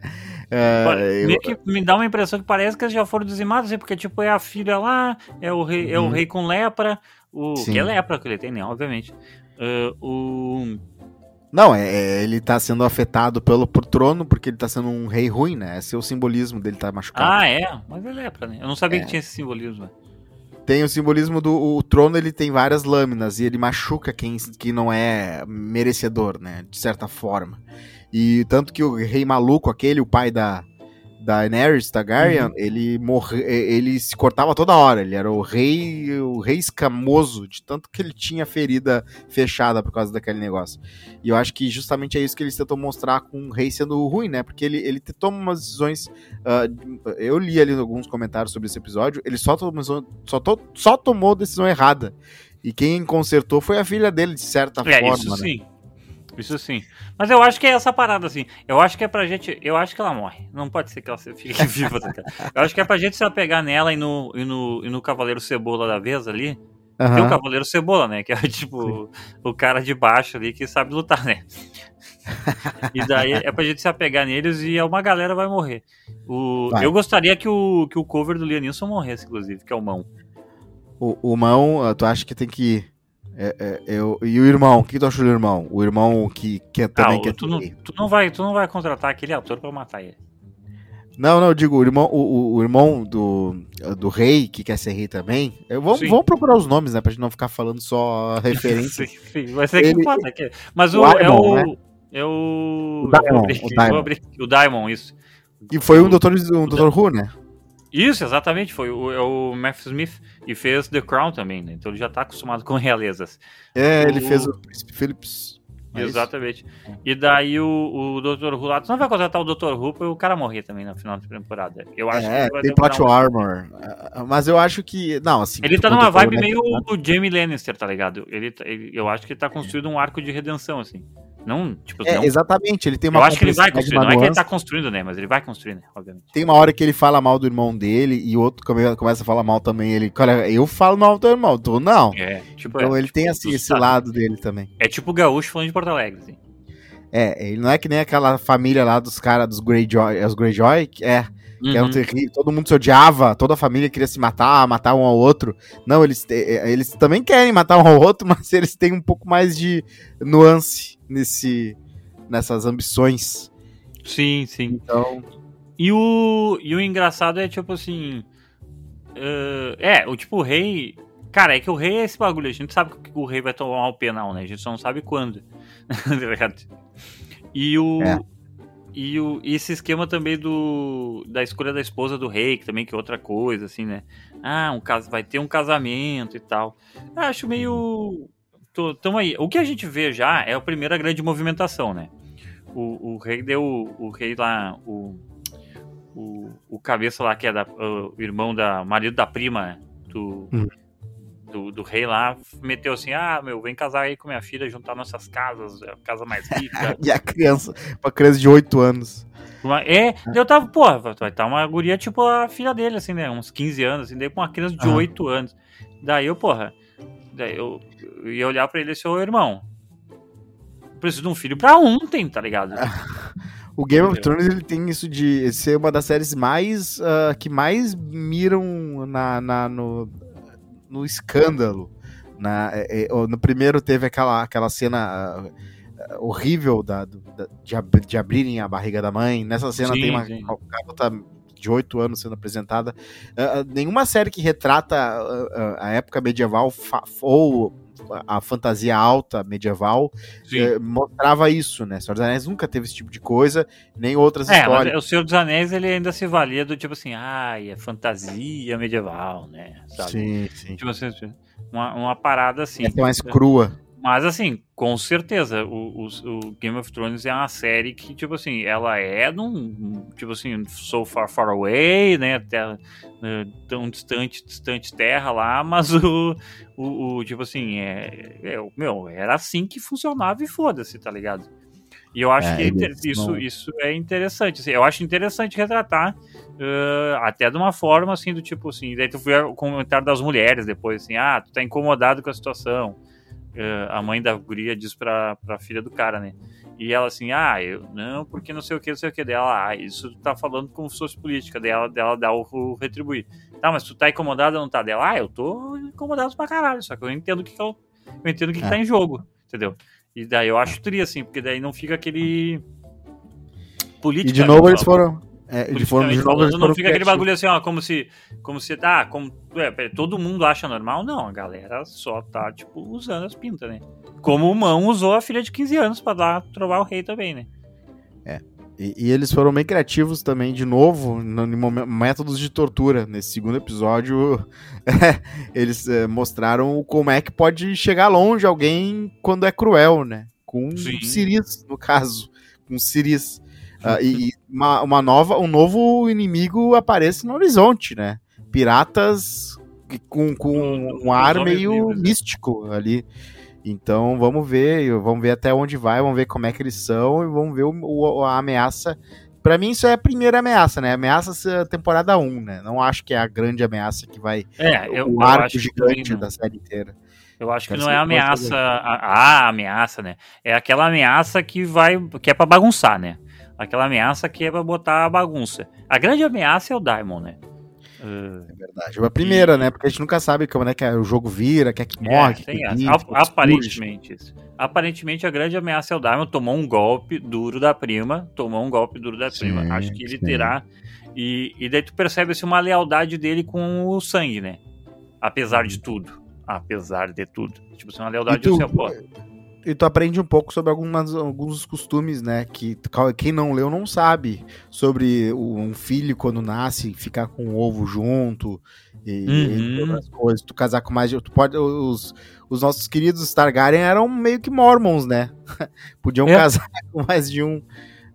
[0.51, 3.79] é, eu- que me dá uma impressão que parece que eles já foram dizimados, assim,
[3.79, 6.11] porque, tipo, é a filha lá, é o rei, é o Uhum.
[6.11, 6.99] rei com lepra,
[7.33, 7.55] o.
[7.57, 7.73] Sim.
[7.73, 8.65] Que é lepra que ele tem, né?
[8.65, 9.15] Obviamente.
[9.61, 10.77] Ah, o.
[11.57, 15.07] Não, é, é, ele tá sendo afetado pelo por trono porque ele tá sendo um
[15.07, 15.79] rei ruim, né?
[15.79, 17.33] Esse é o simbolismo dele tá machucado.
[17.33, 17.81] Ah, é?
[17.88, 18.59] Mas é lepra, né?
[18.61, 19.01] Eu não sabia É.
[19.01, 19.88] que tinha esse simbolismo.
[20.66, 24.71] Tem o simbolismo do o trono, ele tem várias lâminas e ele machuca quem que
[24.71, 26.66] não é merecedor, né?
[26.71, 27.59] De certa forma.
[28.12, 30.62] E tanto que o rei maluco, aquele, o pai da
[31.21, 32.53] Daenerys Targaryen, Uhum.
[32.57, 35.01] ele morre, ele se cortava toda hora.
[35.03, 39.91] Ele era o rei, o rei escamoso, de tanto que ele tinha ferida fechada por
[39.93, 40.81] causa daquele negócio.
[41.25, 44.07] E eu acho que justamente é isso que eles tentam mostrar com o rei sendo
[44.07, 44.43] ruim, né?
[44.43, 46.09] Porque ele, ele toma umas decisões.
[46.45, 46.63] ah,
[47.19, 49.21] eu li ali alguns comentários sobre esse episódio.
[49.25, 49.83] Ele só tomou,
[50.27, 52.15] só, to- só tomou decisão errada.
[52.63, 55.17] E quem consertou foi a filha dele, de certa É, forma.
[55.17, 55.37] isso né?
[55.37, 55.63] sim.
[56.37, 56.83] Isso sim.
[57.18, 58.46] Mas eu acho que é essa parada, assim.
[58.68, 59.59] Eu acho que é pra gente.
[59.62, 60.49] Eu acho que ela morre.
[60.53, 62.01] Não pode ser que ela fique viva.
[62.01, 62.12] tá?
[62.55, 65.01] Eu acho que é pra gente se apegar nela e no, e no, e no
[65.01, 66.59] Cavaleiro Cebola da vez ali.
[66.99, 67.29] Tem o.
[67.29, 68.22] Cavaleiro Cebola, né?
[68.22, 69.11] Que é tipo
[69.44, 71.44] o cara de baixo ali que sabe lutar, né?
[72.94, 75.83] E daí é pra gente se apegar neles e uma galera vai morrer.
[76.27, 76.85] O, Vai.
[76.85, 80.05] eu gostaria que o, que o cover do Lianilson morresse, inclusive, que é o mão.
[80.99, 82.85] O, o mão, tu acha que tem que.
[83.37, 85.66] É, é, eu, e o irmão, o que tu acha do irmão?
[85.70, 88.53] O irmão que, que é também Ah, quer tu, não, tu, não vai, tu não
[88.55, 90.16] vai contratar aquele ator pra matar ele.
[91.18, 93.57] Não, não, eu digo, o irmão, o, o- irmão do,
[93.96, 95.55] do rei, que quer ser rei também.
[95.68, 97.01] Eu, vamos, vamos procurar os nomes, né?
[97.01, 99.11] Pra gente não ficar falando só referências.
[99.11, 100.31] Sim, sim, vai ser que Ele- importa.
[100.31, 101.55] que- Mas o o, é o.
[101.57, 101.77] né?
[102.12, 103.05] É o.
[103.07, 104.05] O Daimon,
[104.40, 105.14] O Daimon, isso.
[105.72, 107.31] E foi um doutor, um doutor Who, né?
[107.99, 108.73] Isso, exatamente.
[108.75, 111.73] Foi o, é o Matthew Smith e fez The Crown também, né?
[111.73, 113.39] Então ele já tá acostumado com realezas.
[113.75, 115.57] É, ele O- fez o Príncipe Phillips.
[115.95, 116.09] É isso?
[116.11, 116.67] Exatamente.
[117.07, 118.53] E daí o, o Dr.
[118.53, 119.73] Who lá, tu não vai contratar o Dr.
[119.73, 121.87] Who pra o cara morrer também no final da temporada.
[121.97, 123.67] Eu acho É, que vai tem plot um- armor.
[124.13, 125.19] Ah, Mas eu acho que.
[125.21, 125.63] Não, assim.
[125.65, 128.27] Ele tá numa vibe o meio o Jamie Lannister, tá ligado?
[128.31, 131.03] Ele, tá- ele- eu acho que ele tá construindo um arco de redenção, assim.
[131.47, 132.25] Não, tipo, É, não.
[132.25, 134.43] exatamente, ele tem uma Eu acho que ele vai uma Não é que ele tá
[134.45, 135.03] construindo, né?
[135.03, 135.83] Mas ele vai construir, né?
[135.95, 136.25] Obviamente.
[136.33, 139.23] Tem uma hora que ele fala mal do irmão dele e o outro come- começa
[139.23, 139.93] a falar mal também.
[139.93, 142.13] Ele, olha, eu falo mal do teu irmão, tu não.
[142.17, 143.81] É, tipo, Então é, ele tipo, tem assim, esse sabe.
[143.81, 144.69] lado dele também.
[144.81, 146.37] É tipo o gaúcho falando de Porto Alegre, assim.
[147.13, 150.35] É, ele não é que nem aquela família lá dos caras dos Greyjoy, é os
[150.35, 151.05] Greyjoy, que
[151.64, 151.92] é, que eram Uhum.
[151.92, 155.57] terríveis, todo mundo se odiava, toda a família queria se matar, matar um ao outro.
[155.87, 159.01] Não, eles, te- é, eles também querem matar um ao outro, mas eles têm um
[159.03, 159.85] pouco mais de
[160.21, 161.77] nuance nesse,
[162.29, 163.51] nessas ambições.
[164.05, 164.64] Sim, sim.
[164.83, 165.23] Então,
[165.79, 168.23] E o, e o engraçado é tipo assim.
[169.14, 170.95] eh, é, o tipo, o rei.
[171.33, 172.49] Cara, é que o rei é esse bagulho.
[172.49, 174.42] A gente sabe que o rei vai tomar o penal, né?
[174.42, 175.42] A gente só não sabe quando.
[175.88, 176.51] Tá
[177.55, 178.03] e o.
[178.03, 178.19] É.
[178.97, 182.87] E, o, e esse esquema também do da escolha da esposa do rei, que também
[182.87, 184.03] que é outra coisa, assim, né?
[184.43, 186.79] Ah, um caso, vai ter um casamento e tal.
[187.15, 188.27] Eu acho meio.
[188.73, 189.37] Tô, tamo aí.
[189.39, 192.09] O que a gente vê já é a primeira grande movimentação, né?
[192.75, 193.62] O, o rei deu.
[193.99, 194.79] O rei lá.
[194.87, 195.20] O,
[196.14, 198.83] o, o cabeça lá, que é da, o irmão da.
[198.83, 200.66] marido da prima do, Uhum.
[201.51, 204.94] Do, do rei lá, meteu assim: ah, meu, vem casar aí com minha filha, juntar
[204.94, 206.97] nossas casas, é a casa mais rica.
[207.03, 207.72] e a criança,
[208.05, 209.26] uma criança de 8 anos.
[209.84, 213.28] É, eu tava, porra, vai estar uma guria tipo a filha dele, assim, né?
[213.28, 214.97] Uns 15 anos, assim, daí com uma criança de Aham.
[214.97, 215.57] 8 anos.
[216.03, 216.72] Daí eu, porra,
[217.32, 217.80] daí eu,
[218.22, 219.62] eu ia olhar pra ele e ô irmão,
[221.01, 222.74] preciso de um filho pra ontem, tá ligado?
[223.76, 224.18] O Game of?
[224.22, 229.38] Thrones ele tem isso de ser uma das séries mais ah, que mais miram na,
[229.38, 230.09] na- no,
[230.97, 231.90] no escândalo.
[232.38, 238.01] Na, é, é, no primeiro teve aquela, aquela cena uh, horrível da, da de, ab,
[238.01, 239.44] de, abrirem a barriga da mãe.
[239.44, 241.11] Nessa cena sim, tem uma, uma garota
[241.55, 242.94] de oito anos sendo apresentada.
[243.32, 244.97] Uh, nenhuma série que retrata
[245.78, 246.72] a época medieval
[247.22, 247.86] ou
[248.27, 250.11] a fantasia alta medieval
[250.53, 252.01] eh, mostrava isso, né?
[252.01, 254.95] Senhor dos Anéis nunca teve esse tipo de coisa, nem outras é, histórias.
[254.95, 258.77] Mas o Senhor dos Anéis ele ainda se valia do tipo assim, ai, é fantasia
[258.79, 259.83] medieval, né?
[259.89, 260.11] Sabe?
[260.11, 260.77] Sim, sim.
[260.77, 261.11] Tipo assim,
[261.73, 262.85] uma, uma parada assim.
[262.85, 263.73] É mais crua.
[264.07, 268.35] Mas assim, com certeza, o, o, o, Game of Thrones é uma série que, tipo
[268.35, 272.79] assim, ela é num, tipo assim, so far, far away, né, terra,
[273.21, 276.37] né, tão distante, distante terra lá, mas o,
[276.77, 281.51] o, o tipo assim, é, é, meu, era assim que funcionava e foda-se, tá ligado?
[282.15, 283.37] E eu acho é, que é isso, não...
[283.37, 284.61] isso é interessante.
[284.61, 288.95] Assim, eu acho interessante retratar uh, até de uma forma assim, do tipo assim.
[288.95, 292.33] Daí tu foi o comentário das mulheres depois, assim, ah, tu tá incomodado com a
[292.35, 292.97] situação.
[293.57, 296.35] Uh, a mãe da guria diz pra, pra filha do cara, né?
[296.79, 299.25] E ela assim, ah, eu não, porque não sei o que, não sei o que
[299.25, 303.27] dela, ah, isso tá falando como se fosse política, dela, dela dá o, o, retribuir.
[303.63, 305.11] Tá, mas tu tá incomodado ou não tá dela?
[305.11, 307.75] Ah, eu tô incomodado pra caralho, só que eu entendo que, que eu,
[308.23, 308.63] eu entendo que, é.
[308.63, 309.75] que tá em jogo, entendeu?
[310.15, 312.63] E daí eu acho tri assim, porque daí não fica aquele
[314.03, 314.31] política.
[314.31, 317.61] E de novo eles foram é, de forma novo, não fica aquele bagulho assim, ó,
[317.61, 318.09] como se,
[318.42, 321.05] como se, ah, como, é, todo mundo acha normal?
[321.05, 323.80] Não, a galera só tá, tipo, usando as pintas, né?
[324.20, 327.34] Como o Mão usou a filha de 15 anos pra dar, trovar o rei também,
[327.34, 327.47] né?
[328.24, 328.40] É.
[328.78, 333.07] E, e eles foram bem criativos também, de novo, no, no métodos de tortura.
[333.07, 334.44] Nesse segundo episódio,
[335.55, 340.26] eles é, mostraram como é que pode chegar longe alguém quando é cruel, né?
[340.44, 341.01] Com Sim.
[341.01, 342.30] Siris, no caso.
[342.66, 343.40] Com Siris.
[343.87, 348.18] Uh, e, e uma, uma, nova, um novo inimigo aparece no horizonte, né?
[348.51, 349.57] Piratas
[350.09, 351.97] com, com um ar meio né?
[351.97, 353.05] místico ali.
[353.64, 357.22] Então vamos ver, vamos ver até onde vai, vamos ver como é que eles são
[357.22, 358.99] e vamos ver o, o, a ameaça.
[359.43, 360.93] Para mim isso é a primeira ameaça, né?
[360.93, 362.62] Ameaça temporada 1, né?
[362.62, 366.30] Não acho que é a grande ameaça que vai é, eu, o arco gigante da
[366.30, 366.97] série inteira.
[367.39, 370.16] Eu acho que não é a ameaça, a, a, ameaça, né?
[370.43, 373.18] É aquela ameaça que vai, que é para bagunçar, né?
[373.59, 375.69] Aquela ameaça que é pra botar a bagunça.
[375.89, 377.37] A grande ameaça é o Daimon, né?
[377.99, 379.05] É verdade.
[379.05, 379.59] A primeira, e...
[379.59, 379.71] né?
[379.71, 382.43] Porque a gente nunca sabe como é que o jogo vira, quer que é, morre.
[382.47, 384.35] É, que vive, aparentemente isso.
[384.59, 386.27] Aparentemente a grande ameaça é o Daimon.
[386.27, 388.31] Tomou um golpe duro da prima.
[388.35, 389.75] Tomou um golpe duro da sim, prima.
[389.75, 390.25] Acho que ele sim.
[390.25, 390.63] terá.
[391.15, 394.59] E, e daí tu percebe assim, uma lealdade dele com o sangue, né?
[395.21, 396.23] Apesar de tudo.
[396.47, 397.55] Apesar de tudo.
[397.77, 398.91] Tipo assim, uma lealdade do seu pó
[399.67, 402.45] e tu aprende um pouco sobre algumas, alguns costumes, né?
[402.45, 402.79] Que
[403.17, 404.47] quem não leu não sabe.
[404.71, 408.61] Sobre um filho, quando nasce, ficar com o ovo junto
[409.05, 409.59] e, uhum.
[409.59, 410.43] e outras coisas.
[410.43, 411.11] Tu casar com mais.
[411.11, 411.57] Tu pode.
[411.57, 412.14] Os,
[412.49, 415.31] os nossos queridos Targaryen eram meio que mormons, né?
[416.01, 416.37] Podiam é.
[416.37, 417.61] casar com mais de um.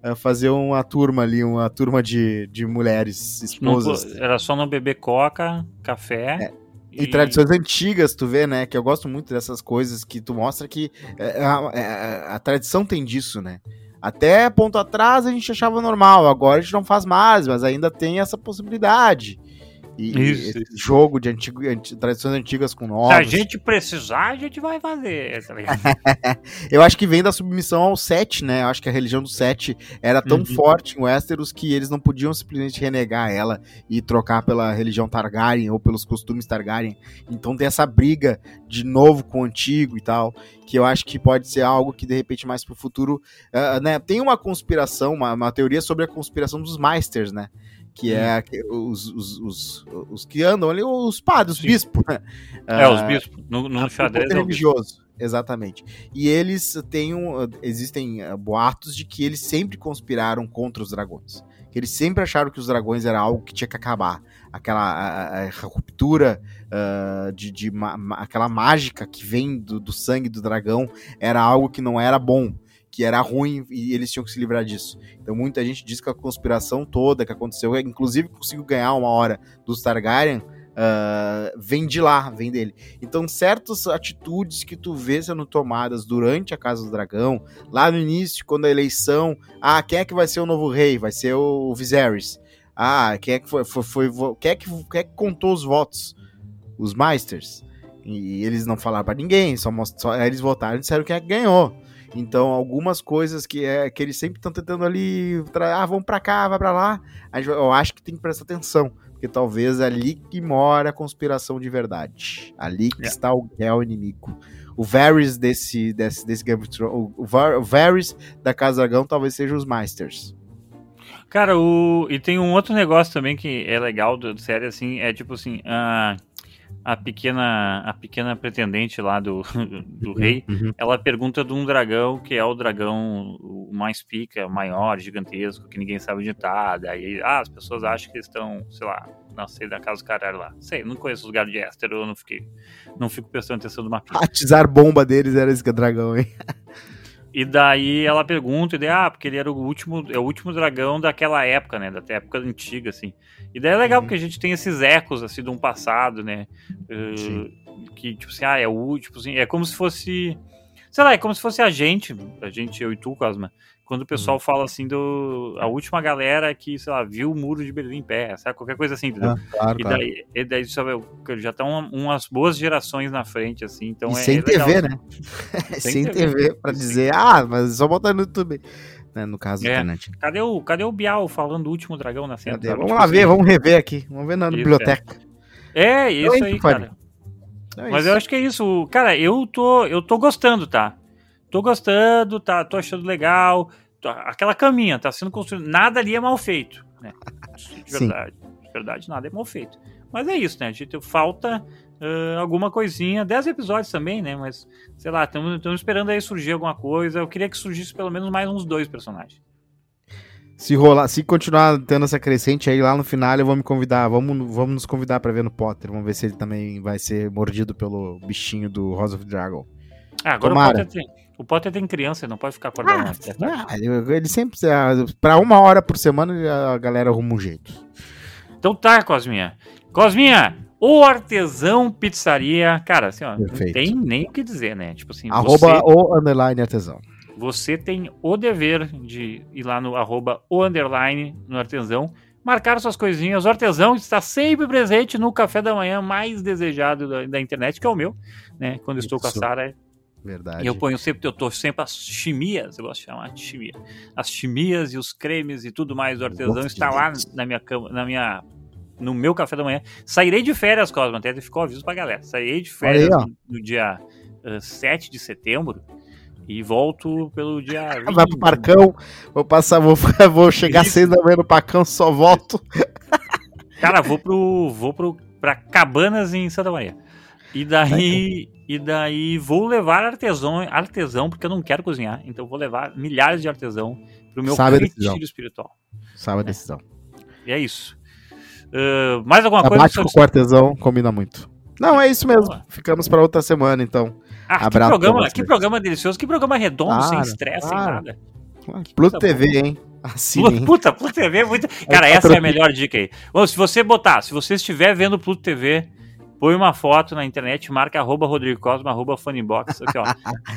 [0.03, 4.05] Eh, fazer uma turma ali, uma turma de, de mulheres, esposas.
[4.05, 6.37] Não, era só não beber coca, café.
[6.43, 6.60] É.
[6.91, 8.65] E, tradições antigas, tu vê, né?
[8.65, 12.85] Que eu gosto muito dessas coisas que tu mostra que é, a, é, a, tradição
[12.85, 13.61] tem disso, né?
[14.01, 17.89] Até ponto atrás a gente achava normal, agora a gente não faz mais, mas ainda
[17.89, 19.39] tem essa possibilidade.
[20.01, 20.77] E isso, isso.
[20.77, 23.09] jogo de antigo, anti, tradições antigas com novos.
[23.09, 25.45] Se a gente precisar, a gente vai fazer.
[25.45, 25.55] Tá
[26.71, 28.63] eu acho que vem da submissão ao Sete, né?
[28.63, 30.45] Eu acho que a religião do Sete era tão uhum.
[30.45, 35.69] forte em Westeros que eles não podiam simplesmente renegar ela e trocar pela religião Targaryen
[35.69, 36.97] ou pelos costumes Targaryen.
[37.29, 40.33] Então tem essa briga de novo com o antigo e tal,
[40.65, 43.21] que eu acho que pode ser algo que de repente mais pro futuro,
[43.53, 43.99] uh, né?
[43.99, 47.49] Tem uma conspiração, uma, uma teoria sobre a conspiração dos Meisters, né?
[47.93, 52.03] Que é os, os, os, os, que andam ali, os padres, os bispos.
[52.07, 52.19] Né?
[52.67, 55.01] É, os ah, bispos, no, no xadrez é religioso.
[55.19, 55.83] Exatamente.
[56.13, 61.43] E eles têm um, existem ah, boatos de que eles sempre conspiraram contra os dragões.
[61.69, 64.21] Que eles sempre acharam que os dragões era algo que tinha que acabar.
[64.51, 70.27] Aquela a, a ruptura uh, de, de ma, aquela mágica que vem do, do sangue
[70.27, 70.89] do dragão
[71.19, 72.53] era algo que não era bom
[72.91, 74.99] que era ruim e eles tinham que se livrar disso.
[75.19, 79.39] Então muita gente diz que a conspiração toda que aconteceu, inclusive conseguiu ganhar uma hora
[79.65, 80.39] dos Targaryen,
[80.71, 82.75] uh, vem de lá, vem dele.
[83.01, 87.97] Então certas atitudes que tu vê sendo tomadas durante a Casa do Dragão, lá no
[87.97, 90.97] início, quando a eleição, ah, quem é que vai ser o novo rei?
[90.97, 92.39] Vai ser o Viserys.
[92.75, 95.63] Ah, quem é que foi, foi, foi quem, é que, quem é que contou os
[95.63, 96.15] votos?
[96.77, 97.63] Os Meisters.
[98.03, 101.27] E eles não falaram para ninguém, só, só eles votaram e disseram quem é que
[101.27, 101.75] ganhou.
[102.13, 106.47] Então, algumas coisas que, é, que eles sempre estão tentando ali, ah, vamos para cá,
[106.47, 107.01] vai para lá,
[107.45, 111.59] eu acho que tem que prestar atenção, que talvez é ali que mora a conspiração
[111.59, 112.53] de verdade.
[112.57, 113.07] Ali que É.
[113.07, 114.37] está o real inimigo.
[114.75, 119.35] O Varys desse, desse, desse Game of Thrones, o, o Varys da Casa Dragão talvez
[119.35, 120.35] seja os Masters.
[121.29, 122.07] Cara, o...
[122.09, 125.61] e tem um outro negócio também que é legal da série, assim, é tipo assim,
[125.65, 126.17] a,
[126.83, 129.41] a pequena a pequena pretendente lá do,
[129.85, 130.71] do rei, Uhum.
[130.77, 135.77] ela pergunta de um dragão que é o dragão o mais pica, maior, gigantesco, que
[135.79, 139.69] ninguém sabe onde tá, daí, ah, as pessoas acham que estão, sei lá, não sei,
[139.69, 140.53] da casa do caralho lá.
[140.59, 142.41] Sei, não conheço os lugares de Éster, eu não fiquei,
[142.99, 144.13] não fico prestando atenção no mapa.
[144.21, 146.27] A tizar bomba deles era esse dragão, hein?
[147.33, 150.51] E daí ela pergunta, e daí, ah, porque ele era o último, é o último
[150.51, 151.89] dragão daquela época, né?
[151.89, 153.13] Da época antiga, assim.
[153.53, 154.05] E daí é legal Uhum.
[154.05, 156.45] porque a gente tem esses ecos, assim, de um passado, né?
[157.15, 157.53] Sim.
[157.95, 160.37] que, tipo assim, ah, é o último, assim, é como se fosse.
[160.91, 163.51] Sei lá, é como se fosse a gente, a gente, eu e tu, Cosma,
[163.91, 164.39] quando o pessoal Uhum.
[164.39, 165.57] fala assim do.
[165.59, 168.55] A última galera que, sei lá, viu o muro de Berlim em pé, sabe?
[168.55, 169.31] Qualquer coisa assim, entendeu?
[169.31, 169.97] Ah, claro, E claro.
[169.97, 170.91] daí, e daí sabe,
[171.39, 174.65] já estão umas boas gerações na frente, assim, então é, sem é legal.
[174.67, 174.97] TV, né?
[175.77, 176.13] Sem sem TV.
[176.35, 178.61] TV, pra dizer, ah, mas só botar no YouTube.
[179.13, 179.75] Né, no caso do É.
[179.75, 180.07] Tenant.
[180.21, 182.57] Cadê o, cadê o Bial falando do último dragão na cena?
[182.57, 183.27] Vamos Tipo lá ver, assim.
[183.27, 184.07] vamos rever aqui.
[184.09, 185.17] Vamos ver na Isso, biblioteca.
[185.75, 186.91] É, isso Então, aí, cara.
[187.67, 188.09] Então é Mas isso.
[188.09, 188.87] eu acho que é isso.
[188.89, 190.95] Cara, eu tô, eu tô gostando, tá?
[191.49, 192.63] Tô gostando, tá?
[192.63, 193.69] Tô achando legal.
[194.01, 195.69] Tô- Aquela caminha tá sendo construída.
[195.69, 197.13] Nada ali é mal feito, né?
[197.85, 198.07] De Sim.
[198.07, 198.33] verdade.
[198.63, 199.77] De verdade, nada é mal feito.
[200.11, 200.67] Mas é isso, né?
[200.67, 201.63] A gente falta
[202.01, 203.23] ah, alguma coisinha.
[203.23, 204.35] Dez episódios também, né?
[204.35, 207.19] Mas, sei lá, estamos esperando aí surgir alguma coisa.
[207.19, 209.41] Eu queria que surgisse pelo menos mais uns dois personagens.
[210.57, 214.07] Se rolar, se continuar tendo essa crescente aí lá no final, eu vou me convidar.
[214.07, 215.89] Vamos, vamos nos convidar pra ver no Potter.
[215.89, 219.65] Vamos ver se ele também vai ser mordido pelo bichinho do House of Dragon.
[220.23, 220.77] Ah, agora Tomara.
[220.83, 223.17] o Potter, tem, o Potter tem criança, ele não pode ficar acordado.
[223.41, 224.57] Ah, ah, ele sempre.
[224.69, 226.33] ah, Pra uma hora por semana,
[226.73, 227.73] a galera arruma um jeito.
[228.57, 229.57] Então tá, Cosminha.
[229.91, 233.65] Cosminha, o artesão pizzaria, cara, assim, ó, Perfeito.
[233.67, 234.93] não tem nem o que dizer, né?
[234.93, 236.99] Tipo assim, Arroba você, o underline artesão.
[237.37, 242.13] você tem o dever de ir lá no arroba o underline no artesão,
[242.43, 243.45] marcar suas coisinhas.
[243.45, 247.85] O artesão está sempre presente no café da manhã mais desejado da, da internet, que
[247.87, 248.15] é o meu,
[248.59, 248.79] né?
[248.85, 249.31] Quando estou com a.
[249.31, 249.75] Sara,
[250.23, 250.63] Verdade.
[250.63, 253.73] e eu ponho sempre, eu tô sempre as chimias, eu gosto de chamar de chimia.
[254.15, 257.89] As chimias e os cremes e tudo mais do artesão está lá na minha cama,
[257.89, 258.43] na minha
[258.99, 259.81] no meu café da manhã.
[260.05, 262.21] Sairei de férias, Cosma, até ficou aviso pra galera.
[262.21, 263.21] Sairei de aí, férias ó.
[263.21, 263.99] no, no dia
[264.45, 265.81] uh, 7 de setembro
[266.47, 268.39] e volto pelo dia Vai pro 20.
[268.39, 268.95] Parcão,
[269.33, 269.95] vou passar, vou,
[270.31, 270.91] vou chegar Isso.
[270.91, 272.61] seis da manhã no Parcão, só volto.
[273.79, 276.95] Cara, vou pro vou pro para Cabanas em Santa Maria.
[277.53, 282.57] E daí e daí vou levar artesão, artesão porque eu não quero cozinhar, então vou
[282.57, 283.97] levar milhares de artesão
[284.33, 285.75] pro meu Sabe retiro espiritual.
[286.15, 286.79] Sabe a decisão.
[287.45, 287.97] E é isso.
[288.67, 289.83] Uh, mais alguma coisa?
[289.83, 291.49] Abate com artesão combina muito.
[291.81, 292.45] Não, é isso mesmo.
[292.45, 292.65] Boa.
[292.69, 294.15] Ficamos pra outra semana, então.
[294.47, 297.77] Ah, que Abraço pra programa, que programa delicioso, que programa redondo, Claro, sem estresse, sem
[297.77, 297.95] claro.
[297.95, 298.19] nada.
[298.95, 299.77] Pluto TV, hein?
[300.03, 301.67] Assim, Pluto, puta, Pluto TV é muito.
[301.89, 303.09] Cara, essa é a melhor dica aí.
[303.33, 305.89] Bom, se você botar, se você estiver vendo Pluto TV,
[306.41, 310.03] põe uma foto na internet, marca arroba Rodrigo Cosma, arroba Funnybox, aqui ó.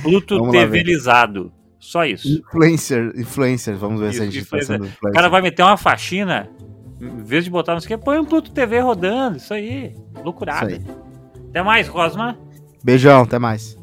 [0.02, 0.50] Pluto.
[0.50, 1.52] TVizado.
[1.78, 2.26] Só isso.
[2.26, 5.76] Influencer, influencer, vamos ver se a Isso, gente tá sendo O cara vai meter uma
[5.76, 6.48] faxina,
[6.98, 9.88] em vez de botar não sei o que, põe um Pluto TV rodando, isso aí.
[9.88, 10.68] Isso Loucurada.
[10.68, 10.80] aí.
[11.50, 12.38] Até mais, Cosma.
[12.82, 13.76] Beijão, até mais.